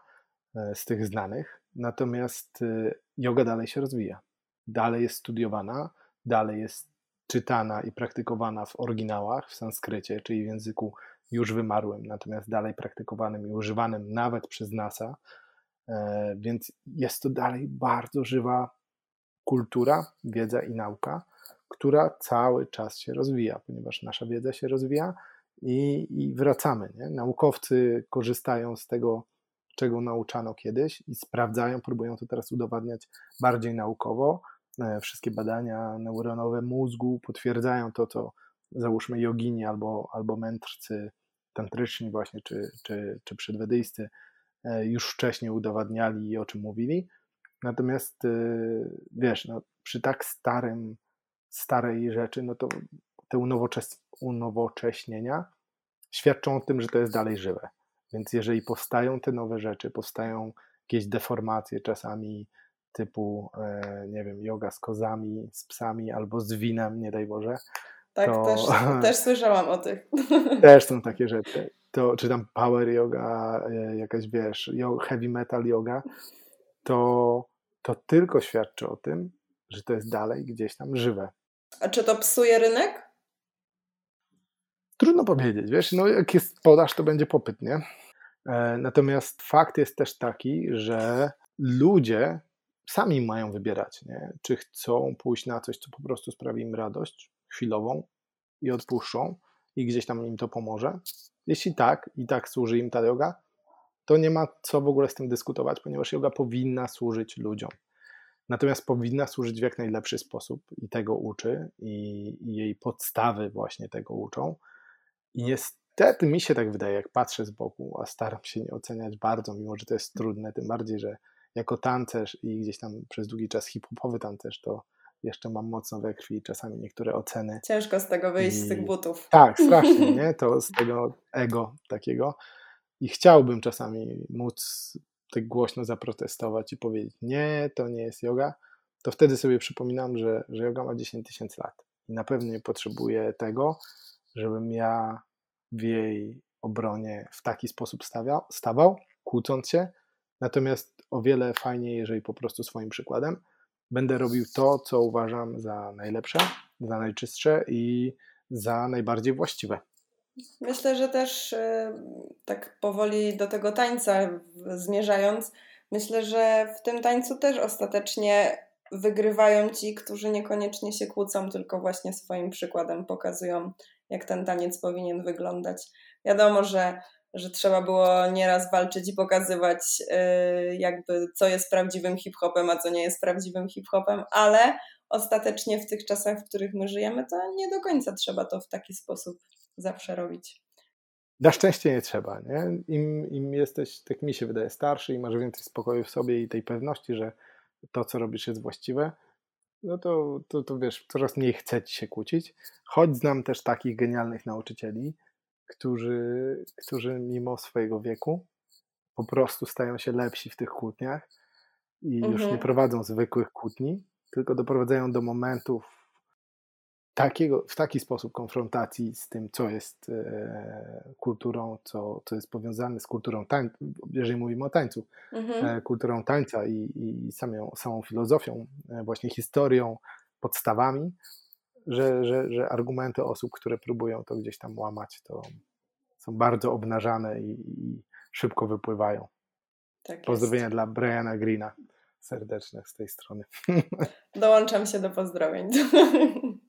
[0.56, 1.62] e, z tych znanych.
[1.76, 4.20] Natomiast e, yoga dalej się rozwija.
[4.68, 5.90] Dalej jest studiowana,
[6.26, 6.88] dalej jest
[7.28, 10.94] czytana i praktykowana w oryginałach, w sanskrycie, czyli w języku
[11.32, 15.16] już wymarłym, natomiast dalej praktykowanym i używanym nawet przez NASA,
[15.88, 18.70] e, więc jest to dalej bardzo żywa
[19.44, 21.24] kultura, wiedza i nauka,
[21.68, 25.14] która cały czas się rozwija, ponieważ nasza wiedza się rozwija
[25.62, 26.94] i, i wracamy.
[26.96, 27.10] Nie?
[27.10, 29.24] Naukowcy korzystają z tego,
[29.76, 33.10] czego nauczano kiedyś i sprawdzają, próbują to teraz udowadniać
[33.42, 34.42] bardziej naukowo.
[34.82, 38.34] E, wszystkie badania neuronowe mózgu potwierdzają to, co
[38.72, 41.12] załóżmy jogini albo, albo mędrcy
[41.54, 44.10] tantryczni właśnie, czy, czy, czy przedwedyjscy
[44.64, 47.08] e, już wcześniej udowadniali i o czym mówili.
[47.64, 48.30] Natomiast e,
[49.12, 50.96] wiesz, no, przy tak starym,
[51.50, 52.70] starej rzeczy, no to
[53.30, 55.46] te unowoczes unowocześnienia
[56.12, 57.70] świadczą o tym, że to jest dalej żywe.
[58.14, 62.48] Więc jeżeli powstają te nowe rzeczy, powstają jakieś deformacje czasami
[62.96, 67.56] typu, e, nie wiem, yoga z kozami, z psami albo z winem, nie daj Boże,
[68.14, 68.46] Tak, to...
[68.46, 68.62] też,
[69.02, 70.08] też słyszałam o tych.
[70.62, 71.70] Też są takie rzeczy.
[71.92, 76.04] To, czy tam power yoga, e, jakaś wiesz, heavy metal yoga,
[76.84, 77.46] to,
[77.82, 79.32] to tylko świadczy o tym,
[79.70, 81.30] że to jest dalej gdzieś tam żywe.
[81.80, 83.10] A czy to psuje rynek?
[84.98, 87.82] Trudno powiedzieć, wiesz, no jak jest podaż, to będzie popyt, nie?
[88.46, 92.40] E, natomiast fakt jest też taki, że ludzie
[92.86, 94.34] sami mają wybierać, nie?
[94.42, 98.04] czy chcą pójść na coś, co po prostu sprawi im radość chwilową
[98.62, 99.36] i odpuszczą
[99.76, 101.00] i gdzieś tam im to pomoże.
[101.48, 103.36] Jeśli tak i tak służy im ta yoga,
[104.06, 107.70] to nie ma co w ogóle z tym dyskutować, ponieważ yoga powinna służyć ludziom.
[108.50, 113.90] Natomiast powinna służyć w jak najlepszy sposób i tego uczy, i, i jej podstawy właśnie
[113.90, 114.56] tego uczą.
[115.34, 119.18] I niestety mi się tak wydaje, jak patrzę z boku, a staram się nie oceniać
[119.18, 121.18] bardzo, mimo że to jest trudne, tym bardziej, że
[121.56, 124.84] jako tancerz i gdzieś tam przez długi czas hip-hopowy tancerz, to
[125.24, 127.60] jeszcze mam mocno we krwi czasami niektóre oceny.
[127.68, 128.60] Ciężko z tego wyjść, I...
[128.60, 129.28] z tych butów.
[129.32, 130.34] Tak, strasznie, nie?
[130.34, 132.38] To z tego ego takiego.
[133.02, 134.94] I chciałbym czasami móc
[135.32, 138.54] tak głośno zaprotestować i powiedzieć, nie, to nie jest yoga,
[139.04, 141.86] to wtedy sobie przypominam, że, że yoga ma 10 tysięcy lat.
[142.10, 143.80] I na pewno nie potrzebuję tego,
[144.36, 145.22] żebym ja
[145.72, 149.88] w jej obronie w taki sposób stawiał, stawał, kłócąc się.
[150.42, 153.42] Natomiast o wiele fajniej, jeżeli po prostu swoim przykładem
[153.92, 156.40] będę robił to, co uważam za najlepsze,
[156.80, 158.14] za najczystsze i
[158.50, 159.80] za najbardziej właściwe.
[160.62, 161.94] Myślę, że też y,
[162.46, 164.30] tak powoli do tego tańca
[164.68, 165.52] zmierzając,
[165.92, 168.58] myślę, że w tym tańcu też ostatecznie
[168.92, 173.72] wygrywają ci, którzy niekoniecznie się kłócą, tylko właśnie swoim przykładem pokazują,
[174.10, 175.88] jak ten taniec powinien wyglądać.
[176.26, 177.02] Wiadomo, że,
[177.36, 182.90] że trzeba było nieraz walczyć i pokazywać, yy, jakby co jest prawdziwym hip-hopem, a co
[182.90, 184.78] nie jest prawdziwym hip-hopem, ale
[185.10, 188.68] ostatecznie w tych czasach, w których my żyjemy, to nie do końca trzeba to w
[188.68, 189.38] taki sposób
[189.78, 190.62] zawsze robić.
[191.40, 192.40] Na szczęście nie trzeba.
[192.40, 192.78] Nie?
[192.88, 196.50] Im, Im jesteś, tak mi się wydaje, starszy i masz więcej spokoju w sobie i
[196.50, 197.32] tej pewności, że
[197.92, 199.12] to, co robisz, jest właściwe,
[199.84, 202.56] no to, to, to wiesz, coraz mniej chce ci się kłócić.
[202.86, 205.14] Choć znam też takich genialnych nauczycieli,
[205.68, 208.46] którzy, którzy mimo swojego wieku
[209.16, 211.30] po prostu stają się lepsi w tych kłótniach
[212.02, 212.34] i mhm.
[212.34, 212.62] już nie mhm.
[212.62, 215.96] prowadzą zwykłych kłótni, tylko doprowadzają do momentów,
[217.16, 223.00] takiego, w taki sposób konfrontacji z tym, co jest e, kulturą, co, co jest powiązane
[223.00, 223.78] z kulturą tańca,
[224.12, 225.66] jeżeli mówimy o tańcu, mhm.
[225.66, 229.98] e, kulturą tańca i, i samą, samą filozofią, e, właśnie historią,
[230.40, 231.12] podstawami,
[231.88, 235.42] że, że, że argumenty osób, które próbują to gdzieś tam łamać, to
[236.18, 239.28] są bardzo obnażane i, i szybko wypływają.
[240.04, 241.74] Tak Pozdrowienia dla Briana Greena
[242.20, 243.44] serdeczne z tej strony.
[244.36, 245.70] Dołączam się do pozdrowień.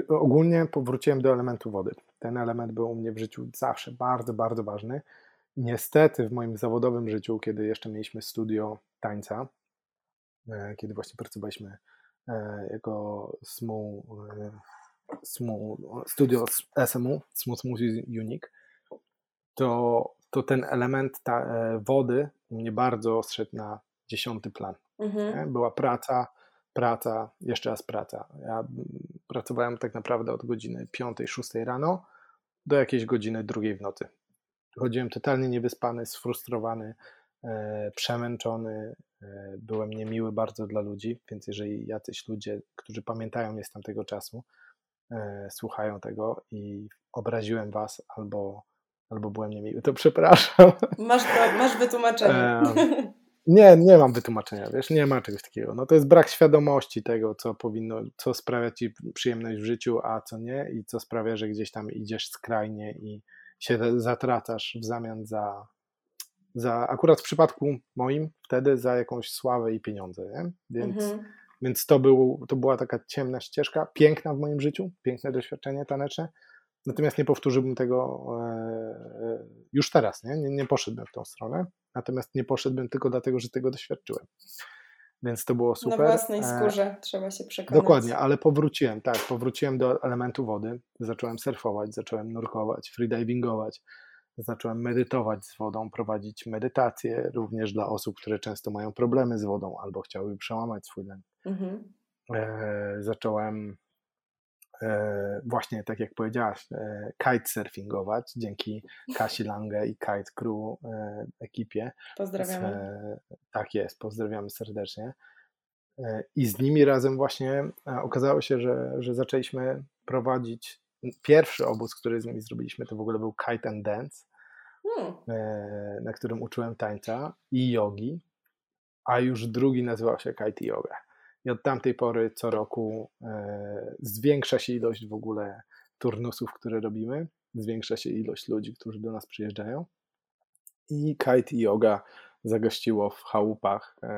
[0.08, 1.90] Ogólnie powróciłem do elementu wody.
[2.18, 5.00] Ten element był u mnie w życiu zawsze bardzo, bardzo ważny.
[5.56, 9.48] Niestety w moim zawodowym życiu, kiedy jeszcze mieliśmy studio tańca,
[10.48, 11.76] e, kiedy właśnie pracowaliśmy
[12.28, 14.04] e, jako SMU,
[14.40, 14.50] e,
[15.22, 16.44] SMU studio
[16.86, 18.52] SMU, Smooth Music Unique,
[19.54, 21.46] to, to ten element ta,
[21.80, 24.74] wody mnie bardzo zszedł na dziesiąty plan.
[24.98, 25.52] Mhm.
[25.52, 26.26] Była praca,
[26.72, 28.28] praca, jeszcze raz praca.
[28.40, 28.64] Ja
[29.26, 32.04] pracowałem tak naprawdę od godziny 5-6 rano
[32.66, 34.08] do jakiejś godziny drugiej w nocy.
[34.78, 36.94] Chodziłem totalnie niewyspany, sfrustrowany,
[37.44, 43.64] e, przemęczony, e, byłem niemiły bardzo dla ludzi, więc jeżeli jacyś ludzie, którzy pamiętają mnie
[43.64, 44.44] z tamtego czasu,
[45.10, 48.62] e, słuchają tego i obraziłem was albo,
[49.10, 50.72] albo byłem niemiły, to przepraszam.
[50.98, 51.22] Masz,
[51.58, 52.60] masz wytłumaczenie.
[53.46, 55.74] Nie, nie mam wytłumaczenia, wiesz, nie ma czegoś takiego.
[55.74, 60.20] No to jest brak świadomości tego, co powinno, co sprawia ci przyjemność w życiu, a
[60.20, 63.22] co nie i co sprawia, że gdzieś tam idziesz skrajnie i
[63.62, 65.66] się zatracasz w zamian za,
[66.54, 70.52] za akurat w przypadku moim wtedy za jakąś sławę i pieniądze, nie?
[70.70, 71.24] Więc, mhm.
[71.62, 76.28] więc to, był, to była taka ciemna ścieżka, piękna w moim życiu, piękne doświadczenie taneczne,
[76.86, 78.44] natomiast nie powtórzyłbym tego e,
[79.24, 80.36] e, już teraz, nie?
[80.36, 80.50] nie?
[80.50, 84.26] Nie poszedłbym w tą stronę, natomiast nie poszedłbym tylko dlatego, że tego doświadczyłem.
[85.22, 85.98] Więc to było super.
[85.98, 87.82] Na własnej e, skórze trzeba się przekonać.
[87.82, 90.80] Dokładnie, ale powróciłem, tak, powróciłem do elementu wody.
[91.00, 93.82] Zacząłem surfować, zacząłem nurkować, freedivingować,
[94.38, 99.76] zacząłem medytować z wodą, prowadzić medytacje również dla osób, które często mają problemy z wodą
[99.82, 101.24] albo chciałyby przełamać swój lęk.
[101.46, 101.92] Mhm.
[102.34, 103.76] E, zacząłem
[105.44, 108.82] właśnie tak jak powiedziałaś, e, kitesurfingować dzięki
[109.16, 111.92] Kasi Lange i Kite Crew e, ekipie.
[112.16, 113.18] Pozdrawiamy.
[113.52, 115.12] Tak jest, pozdrawiamy serdecznie.
[116.36, 117.64] I z nimi razem właśnie
[118.02, 120.80] okazało się, że, że zaczęliśmy prowadzić
[121.22, 124.24] pierwszy obóz, który z nimi zrobiliśmy, to w ogóle był Kite and Dance,
[124.82, 125.14] hmm.
[126.04, 128.20] na którym uczyłem tańca i jogi,
[129.04, 130.96] a już drugi nazywał się Kite Yoga.
[131.44, 135.62] I od tamtej pory co roku e, zwiększa się ilość w ogóle
[135.98, 139.84] turnusów, które robimy, zwiększa się ilość ludzi, którzy do nas przyjeżdżają.
[140.90, 142.02] I kite yoga
[142.44, 144.08] zagościło w chałupach e,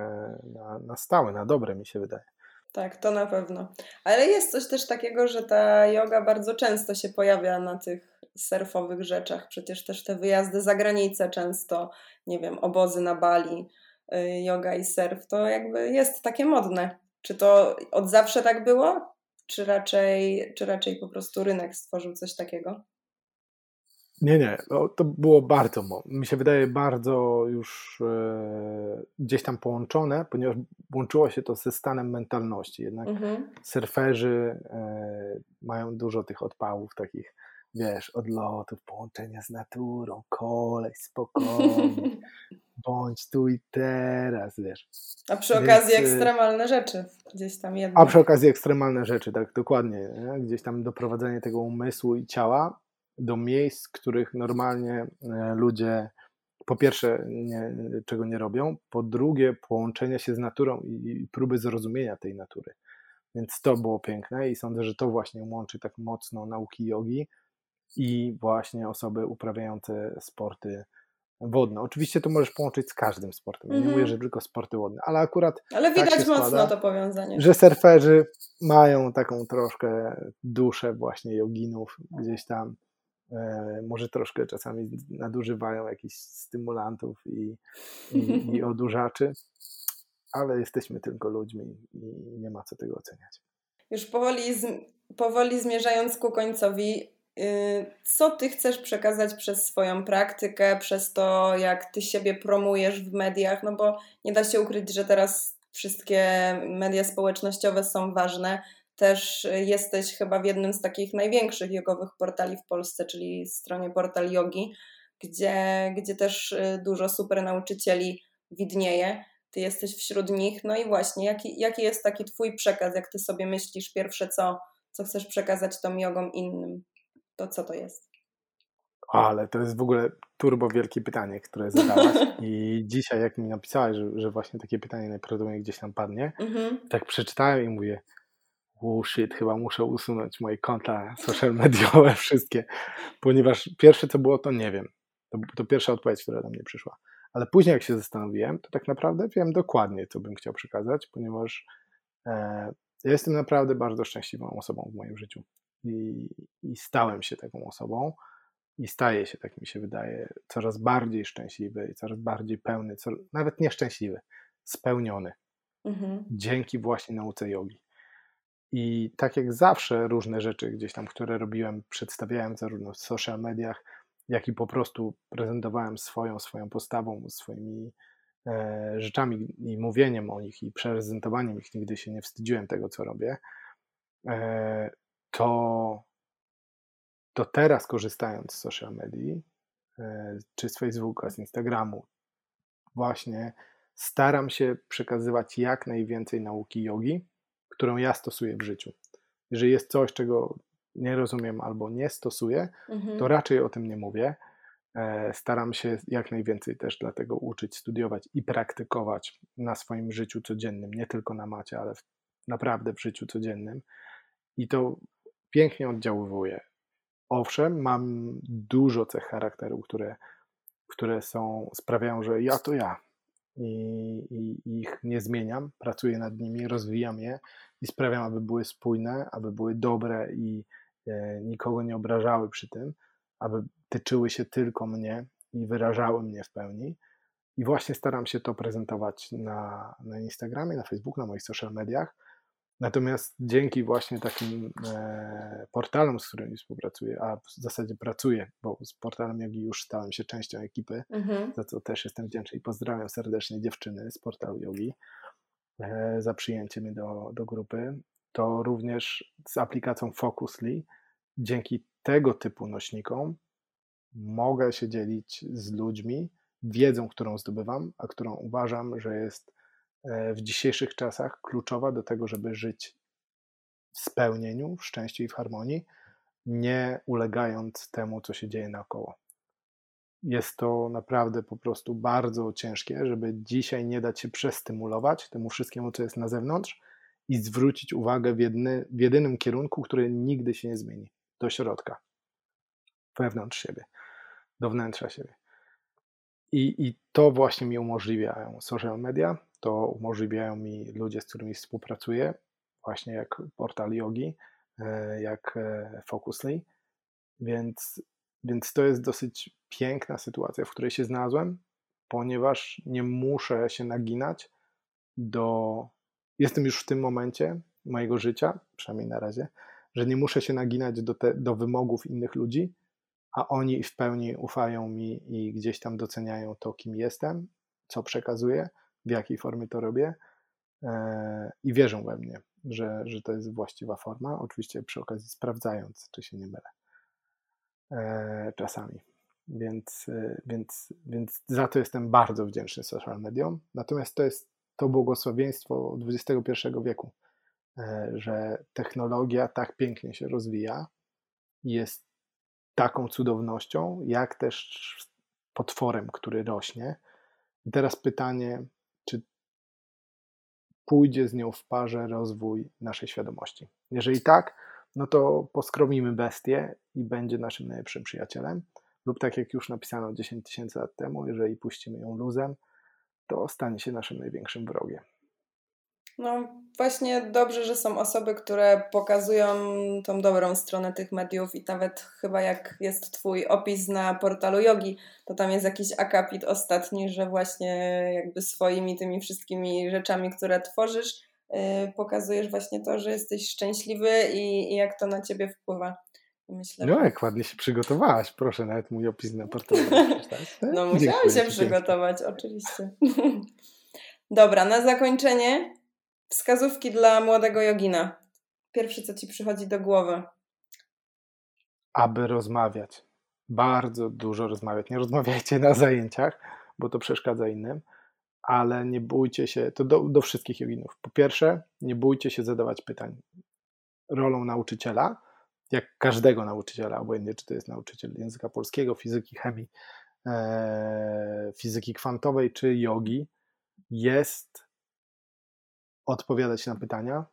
[0.54, 2.24] na, na stałe, na dobre mi się wydaje.
[2.72, 3.72] Tak, to na pewno.
[4.04, 9.02] Ale jest coś też takiego, że ta yoga bardzo często się pojawia na tych surfowych
[9.02, 9.48] rzeczach.
[9.48, 11.90] Przecież też te wyjazdy za granicę często,
[12.26, 13.68] nie wiem, obozy na Bali,
[14.14, 17.03] y, yoga i surf, to jakby jest takie modne.
[17.24, 19.14] Czy to od zawsze tak było?
[19.46, 22.84] Czy raczej, czy raczej po prostu rynek stworzył coś takiego?
[24.22, 24.58] Nie, nie.
[24.70, 30.56] No, to było bardzo, mi się wydaje, bardzo już e, gdzieś tam połączone, ponieważ
[30.94, 32.82] łączyło się to ze stanem mentalności.
[32.82, 33.50] Jednak mhm.
[33.62, 37.34] surferzy e, mają dużo tych odpałów takich,
[37.74, 42.16] wiesz, odlotów, połączenia z naturą, kolej, spokojnie.
[42.86, 44.88] bądź tu i teraz, wiesz.
[45.28, 47.04] A przy okazji Więc, y, ekstremalne rzeczy
[47.34, 48.02] gdzieś tam jednak.
[48.02, 49.98] A przy okazji ekstremalne rzeczy, tak, dokładnie.
[49.98, 50.40] Nie?
[50.40, 52.80] Gdzieś tam doprowadzenie tego umysłu i ciała
[53.18, 56.10] do miejsc, których normalnie e, ludzie
[56.66, 57.76] po pierwsze nie,
[58.06, 62.74] czego nie robią, po drugie połączenie się z naturą i próby zrozumienia tej natury.
[63.34, 67.28] Więc to było piękne i sądzę, że to właśnie łączy tak mocno nauki jogi
[67.96, 70.84] i właśnie osoby uprawiające sporty
[71.50, 71.80] wodne.
[71.80, 73.70] Oczywiście to możesz połączyć z każdym sportem.
[73.70, 74.08] Ja nie mówię, mhm.
[74.08, 75.62] że tylko sporty wodne, ale akurat.
[75.74, 77.40] Ale tak widać tak mocno składa, to powiązanie.
[77.40, 78.26] Że surferzy
[78.60, 82.76] mają taką troszkę duszę właśnie joginów gdzieś tam.
[83.32, 87.56] E, może troszkę czasami nadużywają jakichś stymulantów i,
[88.12, 89.32] i, i odurzaczy,
[90.32, 91.98] ale jesteśmy tylko ludźmi i
[92.38, 93.40] nie ma co tego oceniać.
[93.90, 94.42] Już powoli,
[95.16, 97.13] powoli zmierzając ku końcowi,
[98.04, 103.62] co ty chcesz przekazać przez swoją praktykę, przez to, jak ty siebie promujesz w mediach?
[103.62, 106.24] No bo nie da się ukryć, że teraz wszystkie
[106.68, 108.62] media społecznościowe są ważne.
[108.96, 114.32] Też jesteś chyba w jednym z takich największych jogowych portali w Polsce, czyli stronie Portal
[114.32, 114.74] Yogi,
[115.20, 115.54] gdzie,
[115.96, 119.24] gdzie też y, dużo super nauczycieli widnieje.
[119.50, 120.64] Ty jesteś wśród nich.
[120.64, 124.58] No i właśnie, jaki, jaki jest taki Twój przekaz, jak Ty sobie myślisz pierwsze, co,
[124.92, 126.84] co chcesz przekazać tą jogom innym?
[127.36, 128.10] To co to jest?
[129.08, 132.16] Ale to jest w ogóle turbo wielkie pytanie, które zadałaś.
[132.42, 136.88] I dzisiaj, jak mi napisałaś, że, że właśnie takie pytanie najprawdopodobniej gdzieś tam padnie, mhm.
[136.88, 138.00] tak przeczytałem i mówię,
[138.82, 142.64] oh shit, chyba muszę usunąć moje konta social mediowe wszystkie,
[143.20, 144.88] ponieważ pierwsze co było, to nie wiem.
[145.30, 146.96] To, to pierwsza odpowiedź, która do mnie przyszła.
[147.32, 151.66] Ale później jak się zastanowiłem, to tak naprawdę wiem dokładnie, co bym chciał przekazać, ponieważ
[152.26, 152.30] e,
[153.04, 155.42] ja jestem naprawdę bardzo szczęśliwą osobą w moim życiu.
[155.84, 156.28] I,
[156.62, 158.12] I stałem się taką osobą
[158.78, 163.10] i staję się, tak mi się wydaje, coraz bardziej szczęśliwy i coraz bardziej pełny, co,
[163.32, 164.20] nawet nieszczęśliwy,
[164.64, 165.32] spełniony.
[165.84, 166.24] Mhm.
[166.30, 167.80] Dzięki właśnie nauce jogi.
[168.72, 173.84] I tak jak zawsze różne rzeczy gdzieś tam, które robiłem, przedstawiałem zarówno w social mediach,
[174.28, 177.92] jak i po prostu prezentowałem swoją, swoją postawą, swoimi
[178.46, 183.04] e, rzeczami i mówieniem o nich i prezentowaniem ich, nigdy się nie wstydziłem tego, co
[183.04, 183.36] robię,
[184.28, 184.90] e,
[185.34, 186.02] to,
[187.32, 189.34] to teraz korzystając z social media,
[189.98, 192.06] e, czy z Facebooka, z Instagramu,
[192.94, 193.52] właśnie
[193.94, 197.24] staram się przekazywać jak najwięcej nauki jogi,
[197.68, 198.92] którą ja stosuję w życiu.
[199.50, 200.58] Jeżeli jest coś, czego
[200.94, 203.18] nie rozumiem albo nie stosuję, mhm.
[203.18, 204.34] to raczej o tym nie mówię.
[204.94, 210.94] E, staram się jak najwięcej też dlatego uczyć, studiować i praktykować na swoim życiu codziennym,
[210.94, 211.92] nie tylko na macie, ale
[212.48, 213.80] naprawdę w życiu codziennym.
[214.56, 214.96] I to
[215.54, 216.60] pięknie oddziaływuje.
[217.28, 220.16] Owszem, mam dużo cech charakteru, które,
[220.86, 222.96] które są, sprawiają, że ja to ja.
[223.56, 223.72] I,
[224.30, 227.38] I ich nie zmieniam, pracuję nad nimi, rozwijam je
[227.82, 230.64] i sprawiam, aby były spójne, aby były dobre i
[231.06, 232.94] E, nikogo nie obrażały przy tym,
[233.38, 236.96] aby tyczyły się tylko mnie i wyrażały mnie w pełni.
[237.56, 242.16] I właśnie staram się to prezentować na, na Instagramie, na Facebooku, na moich social mediach.
[242.80, 248.92] Natomiast dzięki właśnie takim e, portalom, z którymi współpracuję, a w zasadzie pracuję, bo z
[248.94, 251.52] portalem Jogi już stałem się częścią ekipy, mhm.
[251.54, 254.94] za co też jestem wdzięczny i pozdrawiam serdecznie dziewczyny z portalu Jogi
[255.80, 257.98] e, za przyjęcie mnie do, do grupy
[258.32, 260.82] to również z aplikacją Focusly
[261.38, 263.36] dzięki tego typu nośnikom
[264.14, 266.30] mogę się dzielić z ludźmi
[266.62, 269.54] wiedzą, którą zdobywam, a którą uważam, że jest
[270.04, 272.96] w dzisiejszych czasach kluczowa do tego, żeby żyć
[273.92, 275.84] w spełnieniu, w szczęściu i w harmonii,
[276.46, 279.14] nie ulegając temu, co się dzieje naokoło.
[280.22, 285.92] Jest to naprawdę po prostu bardzo ciężkie, żeby dzisiaj nie dać się przestymulować temu wszystkiemu,
[285.92, 286.80] co jest na zewnątrz,
[287.28, 291.96] i zwrócić uwagę w, jedny, w jedynym kierunku, który nigdy się nie zmieni do środka,
[293.18, 293.84] wewnątrz siebie,
[294.60, 295.34] do wnętrza siebie.
[296.52, 302.34] I, I to właśnie mi umożliwiają social media, to umożliwiają mi ludzie, z którymi współpracuję,
[302.84, 304.36] właśnie jak portal yogi,
[304.78, 306.60] e, jak e, Focusly.
[307.40, 308.02] Więc,
[308.44, 311.58] więc to jest dosyć piękna sytuacja, w której się znalazłem,
[312.08, 314.50] ponieważ nie muszę się naginać
[315.16, 315.88] do
[316.38, 319.48] jestem już w tym momencie mojego życia, przynajmniej na razie,
[319.94, 322.72] że nie muszę się naginać do, te, do wymogów innych ludzi,
[323.32, 327.48] a oni w pełni ufają mi i gdzieś tam doceniają to, kim jestem,
[327.88, 328.68] co przekazuję,
[329.06, 330.14] w jakiej formie to robię
[330.82, 334.38] e, i wierzą we mnie, że, że to jest właściwa forma.
[334.38, 336.70] Oczywiście przy okazji sprawdzając, czy się nie mylę
[337.90, 339.00] e, czasami.
[339.48, 343.60] Więc, e, więc, więc za to jestem bardzo wdzięczny social mediom.
[343.74, 347.12] Natomiast to jest to błogosławieństwo XXI wieku,
[348.12, 350.86] że technologia tak pięknie się rozwija
[351.64, 352.04] jest
[352.74, 354.78] taką cudownością, jak też
[355.54, 356.96] potworem, który rośnie.
[357.66, 358.64] I teraz pytanie,
[359.04, 359.22] czy
[360.84, 363.68] pójdzie z nią w parze rozwój naszej świadomości?
[363.90, 364.56] Jeżeli tak,
[364.96, 368.62] no to poskromimy bestię i będzie naszym najlepszym przyjacielem.
[369.06, 372.54] Lub tak jak już napisano 10 tysięcy lat temu, jeżeli puścimy ją luzem,
[373.26, 375.02] to stanie się naszym największym wrogiem.
[376.18, 379.54] No właśnie dobrze, że są osoby, które pokazują
[380.04, 384.98] tą dobrą stronę tych mediów i nawet chyba jak jest Twój opis na portalu Yogi,
[385.24, 387.76] to tam jest jakiś akapit ostatni, że właśnie
[388.14, 391.58] jakby swoimi tymi wszystkimi rzeczami, które tworzysz, yy,
[391.96, 395.96] pokazujesz właśnie to, że jesteś szczęśliwy i, i jak to na Ciebie wpływa.
[396.48, 398.32] Myślę, no, jak ładnie się przygotowałaś.
[398.32, 399.82] Proszę, nawet mój opis na portalu.
[400.62, 402.90] No, musiałam się przygotować, oczywiście.
[404.30, 405.74] Dobra, na zakończenie
[406.28, 408.16] wskazówki dla młodego jogina.
[408.72, 410.22] Pierwsze, co ci przychodzi do głowy.
[411.92, 413.04] Aby rozmawiać.
[413.48, 414.90] Bardzo dużo rozmawiać.
[414.90, 416.40] Nie rozmawiajcie na zajęciach,
[416.78, 417.80] bo to przeszkadza innym,
[418.42, 420.98] ale nie bójcie się, to do, do wszystkich joginów.
[421.02, 423.16] Po pierwsze, nie bójcie się zadawać pytań.
[424.10, 425.24] Rolą nauczyciela
[425.74, 429.70] jak każdego nauczyciela, obojętnie czy to jest nauczyciel języka polskiego, fizyki, chemii,
[430.26, 433.26] e, fizyki kwantowej czy jogi,
[433.90, 434.63] jest
[436.06, 437.24] odpowiadać na pytania.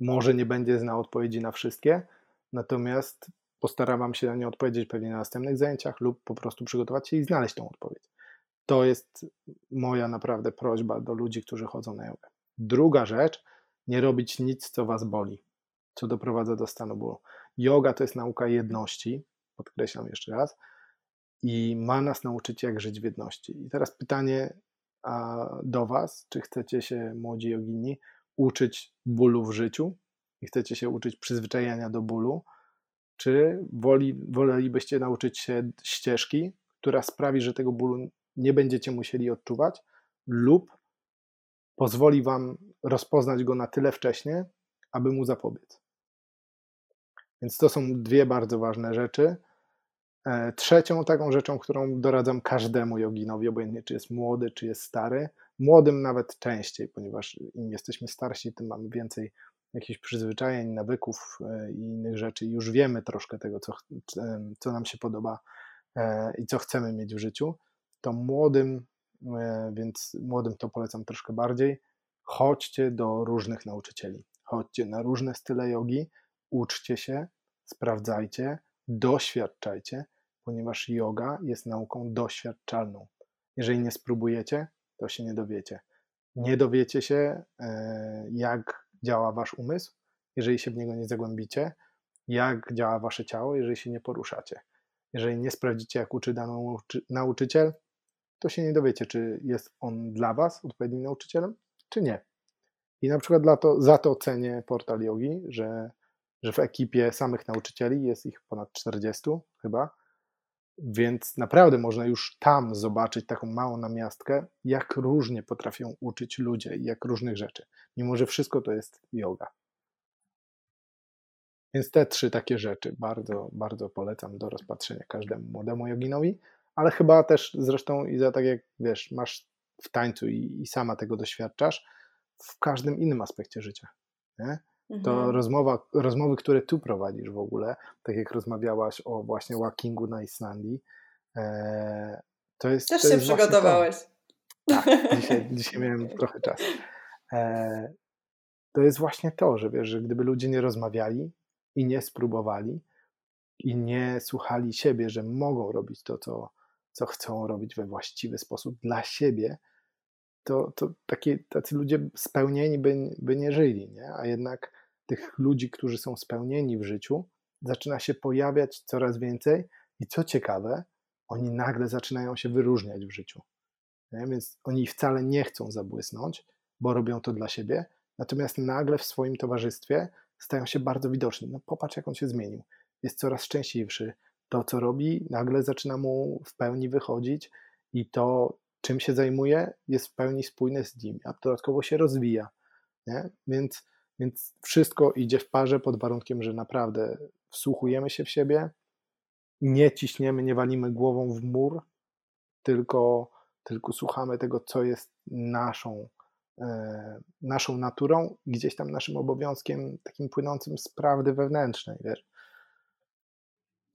[0.00, 2.02] Może nie będzie znał odpowiedzi na wszystkie,
[2.52, 3.30] natomiast
[3.60, 7.24] postaram się na nie odpowiedzieć pewnie na następnych zajęciach lub po prostu przygotować się i
[7.24, 8.10] znaleźć tą odpowiedź.
[8.66, 9.26] To jest
[9.70, 12.28] moja naprawdę prośba do ludzi, którzy chodzą na jogę.
[12.58, 13.44] Druga rzecz,
[13.86, 15.42] nie robić nic, co was boli,
[15.94, 17.18] co doprowadza do stanu bólu.
[17.56, 19.24] Yoga to jest nauka jedności,
[19.56, 20.56] podkreślam jeszcze raz,
[21.42, 23.64] i ma nas nauczyć, jak żyć w jedności.
[23.66, 24.54] I teraz pytanie
[25.64, 28.00] do Was, czy chcecie się, młodzi jogini,
[28.36, 29.96] uczyć bólu w życiu
[30.40, 32.44] i chcecie się uczyć przyzwyczajania do bólu,
[33.16, 39.80] czy woli, wolelibyście nauczyć się ścieżki, która sprawi, że tego bólu nie będziecie musieli odczuwać,
[40.26, 40.72] lub
[41.76, 44.44] pozwoli Wam rozpoznać go na tyle wcześnie,
[44.92, 45.80] aby mu zapobiec.
[47.42, 49.36] Więc to są dwie bardzo ważne rzeczy.
[50.28, 55.28] E, trzecią taką rzeczą, którą doradzam każdemu joginowi, obojętnie czy jest młody, czy jest stary,
[55.58, 59.32] młodym nawet częściej, ponieważ im jesteśmy starsi, tym mamy więcej
[59.74, 62.46] jakichś przyzwyczajeń, nawyków e, i innych rzeczy.
[62.46, 63.72] Już wiemy troszkę tego, co,
[64.58, 65.38] co nam się podoba
[65.96, 67.54] e, i co chcemy mieć w życiu.
[68.00, 68.86] To młodym,
[69.72, 71.82] więc młodym to polecam troszkę bardziej.
[72.22, 76.10] Chodźcie do różnych nauczycieli, chodźcie na różne style jogi,
[76.50, 77.26] uczcie się,
[77.64, 78.58] sprawdzajcie,
[78.88, 80.04] doświadczajcie,
[80.48, 83.06] ponieważ yoga jest nauką doświadczalną.
[83.56, 85.80] Jeżeli nie spróbujecie, to się nie dowiecie.
[86.36, 89.92] Nie dowiecie się, e, jak działa wasz umysł,
[90.36, 91.72] jeżeli się w niego nie zagłębicie,
[92.28, 94.60] jak działa wasze ciało, jeżeli się nie poruszacie.
[95.12, 96.52] Jeżeli nie sprawdzicie, jak uczy dany
[97.10, 97.72] nauczyciel,
[98.38, 101.54] to się nie dowiecie, czy jest on dla was odpowiednim nauczycielem,
[101.88, 102.24] czy nie.
[103.02, 105.90] I na przykład dla to, za to cenię portal yogi, że
[106.42, 109.30] że w ekipie samych nauczycieli jest ich ponad 40
[109.62, 109.90] chyba,
[110.78, 116.84] więc naprawdę można już tam zobaczyć taką małą namiastkę, jak różnie potrafią uczyć ludzie i
[116.84, 117.66] jak różnych rzeczy,
[117.96, 119.46] mimo że wszystko to jest yoga.
[121.74, 126.38] Więc te trzy takie rzeczy bardzo, bardzo polecam do rozpatrzenia każdemu młodemu joginowi,
[126.74, 129.46] ale chyba też zresztą i za tak jak wiesz, masz
[129.82, 131.84] w tańcu i, i sama tego doświadczasz,
[132.42, 133.88] w każdym innym aspekcie życia.
[134.38, 134.58] Nie?
[134.88, 135.30] To mhm.
[135.30, 140.80] rozmowa, rozmowy, które tu prowadzisz w ogóle, tak jak rozmawiałaś o właśnie walkingu na Islandii,
[141.36, 142.22] e,
[142.58, 142.88] to jest.
[142.88, 143.96] Też to się jest przygotowałeś.
[144.66, 144.84] Tak,
[145.16, 146.64] dzisiaj, dzisiaj miałem trochę czasu.
[147.32, 147.92] E,
[148.72, 151.32] to jest właśnie to, że wiesz, że gdyby ludzie nie rozmawiali
[151.74, 152.80] i nie spróbowali
[153.58, 156.50] i nie słuchali siebie, że mogą robić to, co,
[156.92, 159.58] co chcą robić we właściwy sposób dla siebie,
[160.44, 164.12] to, to takie, tacy ludzie spełnieni by, by nie żyli, nie?
[164.14, 164.77] a jednak
[165.08, 167.24] tych ludzi, którzy są spełnieni w życiu,
[167.62, 169.68] zaczyna się pojawiać coraz więcej
[170.00, 170.84] i co ciekawe,
[171.28, 173.42] oni nagle zaczynają się wyróżniać w życiu.
[174.12, 174.26] Nie?
[174.26, 176.46] Więc oni wcale nie chcą zabłysnąć,
[176.80, 177.84] bo robią to dla siebie,
[178.18, 181.48] natomiast nagle w swoim towarzystwie stają się bardzo widoczni.
[181.48, 182.62] No popatrz, jak on się zmienił.
[183.02, 184.12] Jest coraz szczęśliwszy.
[184.48, 187.50] To, co robi, nagle zaczyna mu w pełni wychodzić
[187.92, 192.48] i to, czym się zajmuje, jest w pełni spójne z nim, a dodatkowo się rozwija.
[193.06, 193.30] Nie?
[193.46, 193.84] Więc
[194.18, 197.18] więc wszystko idzie w parze pod warunkiem, że naprawdę
[197.50, 198.70] wsłuchujemy się w siebie,
[199.60, 201.82] nie ciśniemy, nie walimy głową w mur,
[202.62, 203.30] tylko,
[203.64, 206.08] tylko słuchamy tego, co jest naszą,
[206.58, 212.24] e, naszą naturą, gdzieś tam naszym obowiązkiem takim płynącym z prawdy wewnętrznej, wiesz.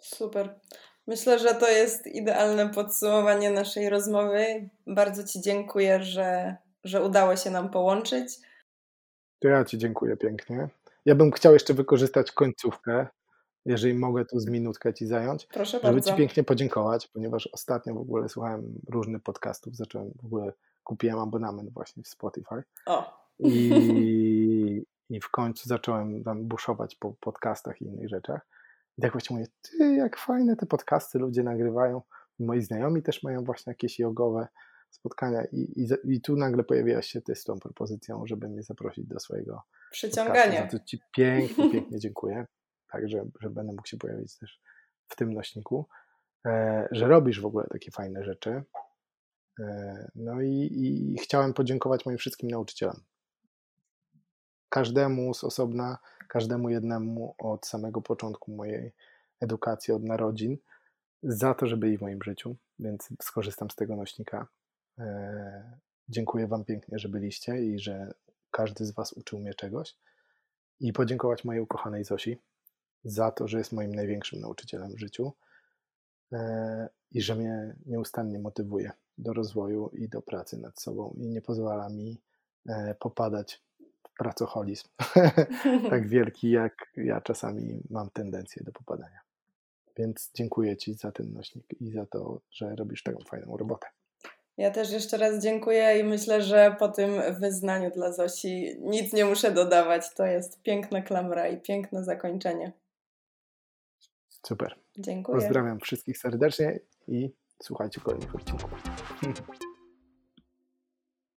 [0.01, 0.59] Super.
[1.07, 4.69] Myślę, że to jest idealne podsumowanie naszej rozmowy.
[4.87, 8.27] Bardzo Ci dziękuję, że, że udało się nam połączyć.
[9.43, 10.69] To ja Ci dziękuję pięknie.
[11.05, 13.07] Ja bym chciał jeszcze wykorzystać końcówkę,
[13.65, 16.11] jeżeli mogę tu z minutkę Ci zająć, Proszę żeby bardzo.
[16.11, 21.73] Ci pięknie podziękować, ponieważ ostatnio w ogóle słuchałem różnych podcastów, zacząłem w ogóle, kupiłem abonament
[21.73, 22.63] właśnie w Spotify.
[22.85, 23.27] O.
[23.39, 24.85] I,
[25.15, 28.47] I w końcu zacząłem tam buszować po podcastach i innych rzeczach.
[28.97, 32.01] I tak właśnie mówię, ty, jak fajne te podcasty ludzie nagrywają.
[32.39, 34.47] Moi znajomi też mają właśnie jakieś jogowe
[34.93, 39.07] spotkania i, i, i tu nagle pojawiłaś się ty z tą propozycją, żeby mnie zaprosić
[39.07, 40.43] do swojego przyciągania.
[40.43, 42.45] Podcastu, za to Ci pięknie, pięknie dziękuję.
[42.91, 44.61] tak, że, że będę mógł się pojawić też
[45.07, 45.87] w tym nośniku,
[46.45, 48.63] e, że robisz w ogóle takie fajne rzeczy.
[49.59, 52.95] E, no i, i chciałem podziękować moim wszystkim nauczycielom.
[54.69, 55.97] Każdemu z osobna,
[56.29, 58.93] każdemu jednemu od samego początku mojej
[59.41, 60.57] edukacji, od narodzin,
[61.23, 64.47] za to, że byli w moim życiu, więc skorzystam z tego nośnika.
[64.99, 65.77] E,
[66.09, 68.13] dziękuję Wam pięknie, że byliście i że
[68.51, 69.95] każdy z Was uczył mnie czegoś.
[70.79, 72.37] I podziękować mojej ukochanej Zosi
[73.03, 75.33] za to, że jest moim największym nauczycielem w życiu
[76.31, 81.41] e, i że mnie nieustannie motywuje do rozwoju i do pracy nad sobą i nie
[81.41, 82.21] pozwala mi
[82.69, 83.63] e, popadać
[84.07, 84.87] w pracoholizm
[85.89, 89.19] tak wielki, jak ja czasami mam tendencję do popadania.
[89.97, 93.87] Więc dziękuję Ci za ten nośnik i za to, że robisz taką fajną robotę.
[94.57, 99.25] Ja też jeszcze raz dziękuję i myślę, że po tym wyznaniu dla Zosi nic nie
[99.25, 100.13] muszę dodawać.
[100.13, 102.71] To jest piękna klamra i piękne zakończenie.
[104.47, 104.75] Super.
[104.97, 105.39] Dziękuję.
[105.39, 108.69] Pozdrawiam wszystkich serdecznie i słuchajcie kolejnych odcinków.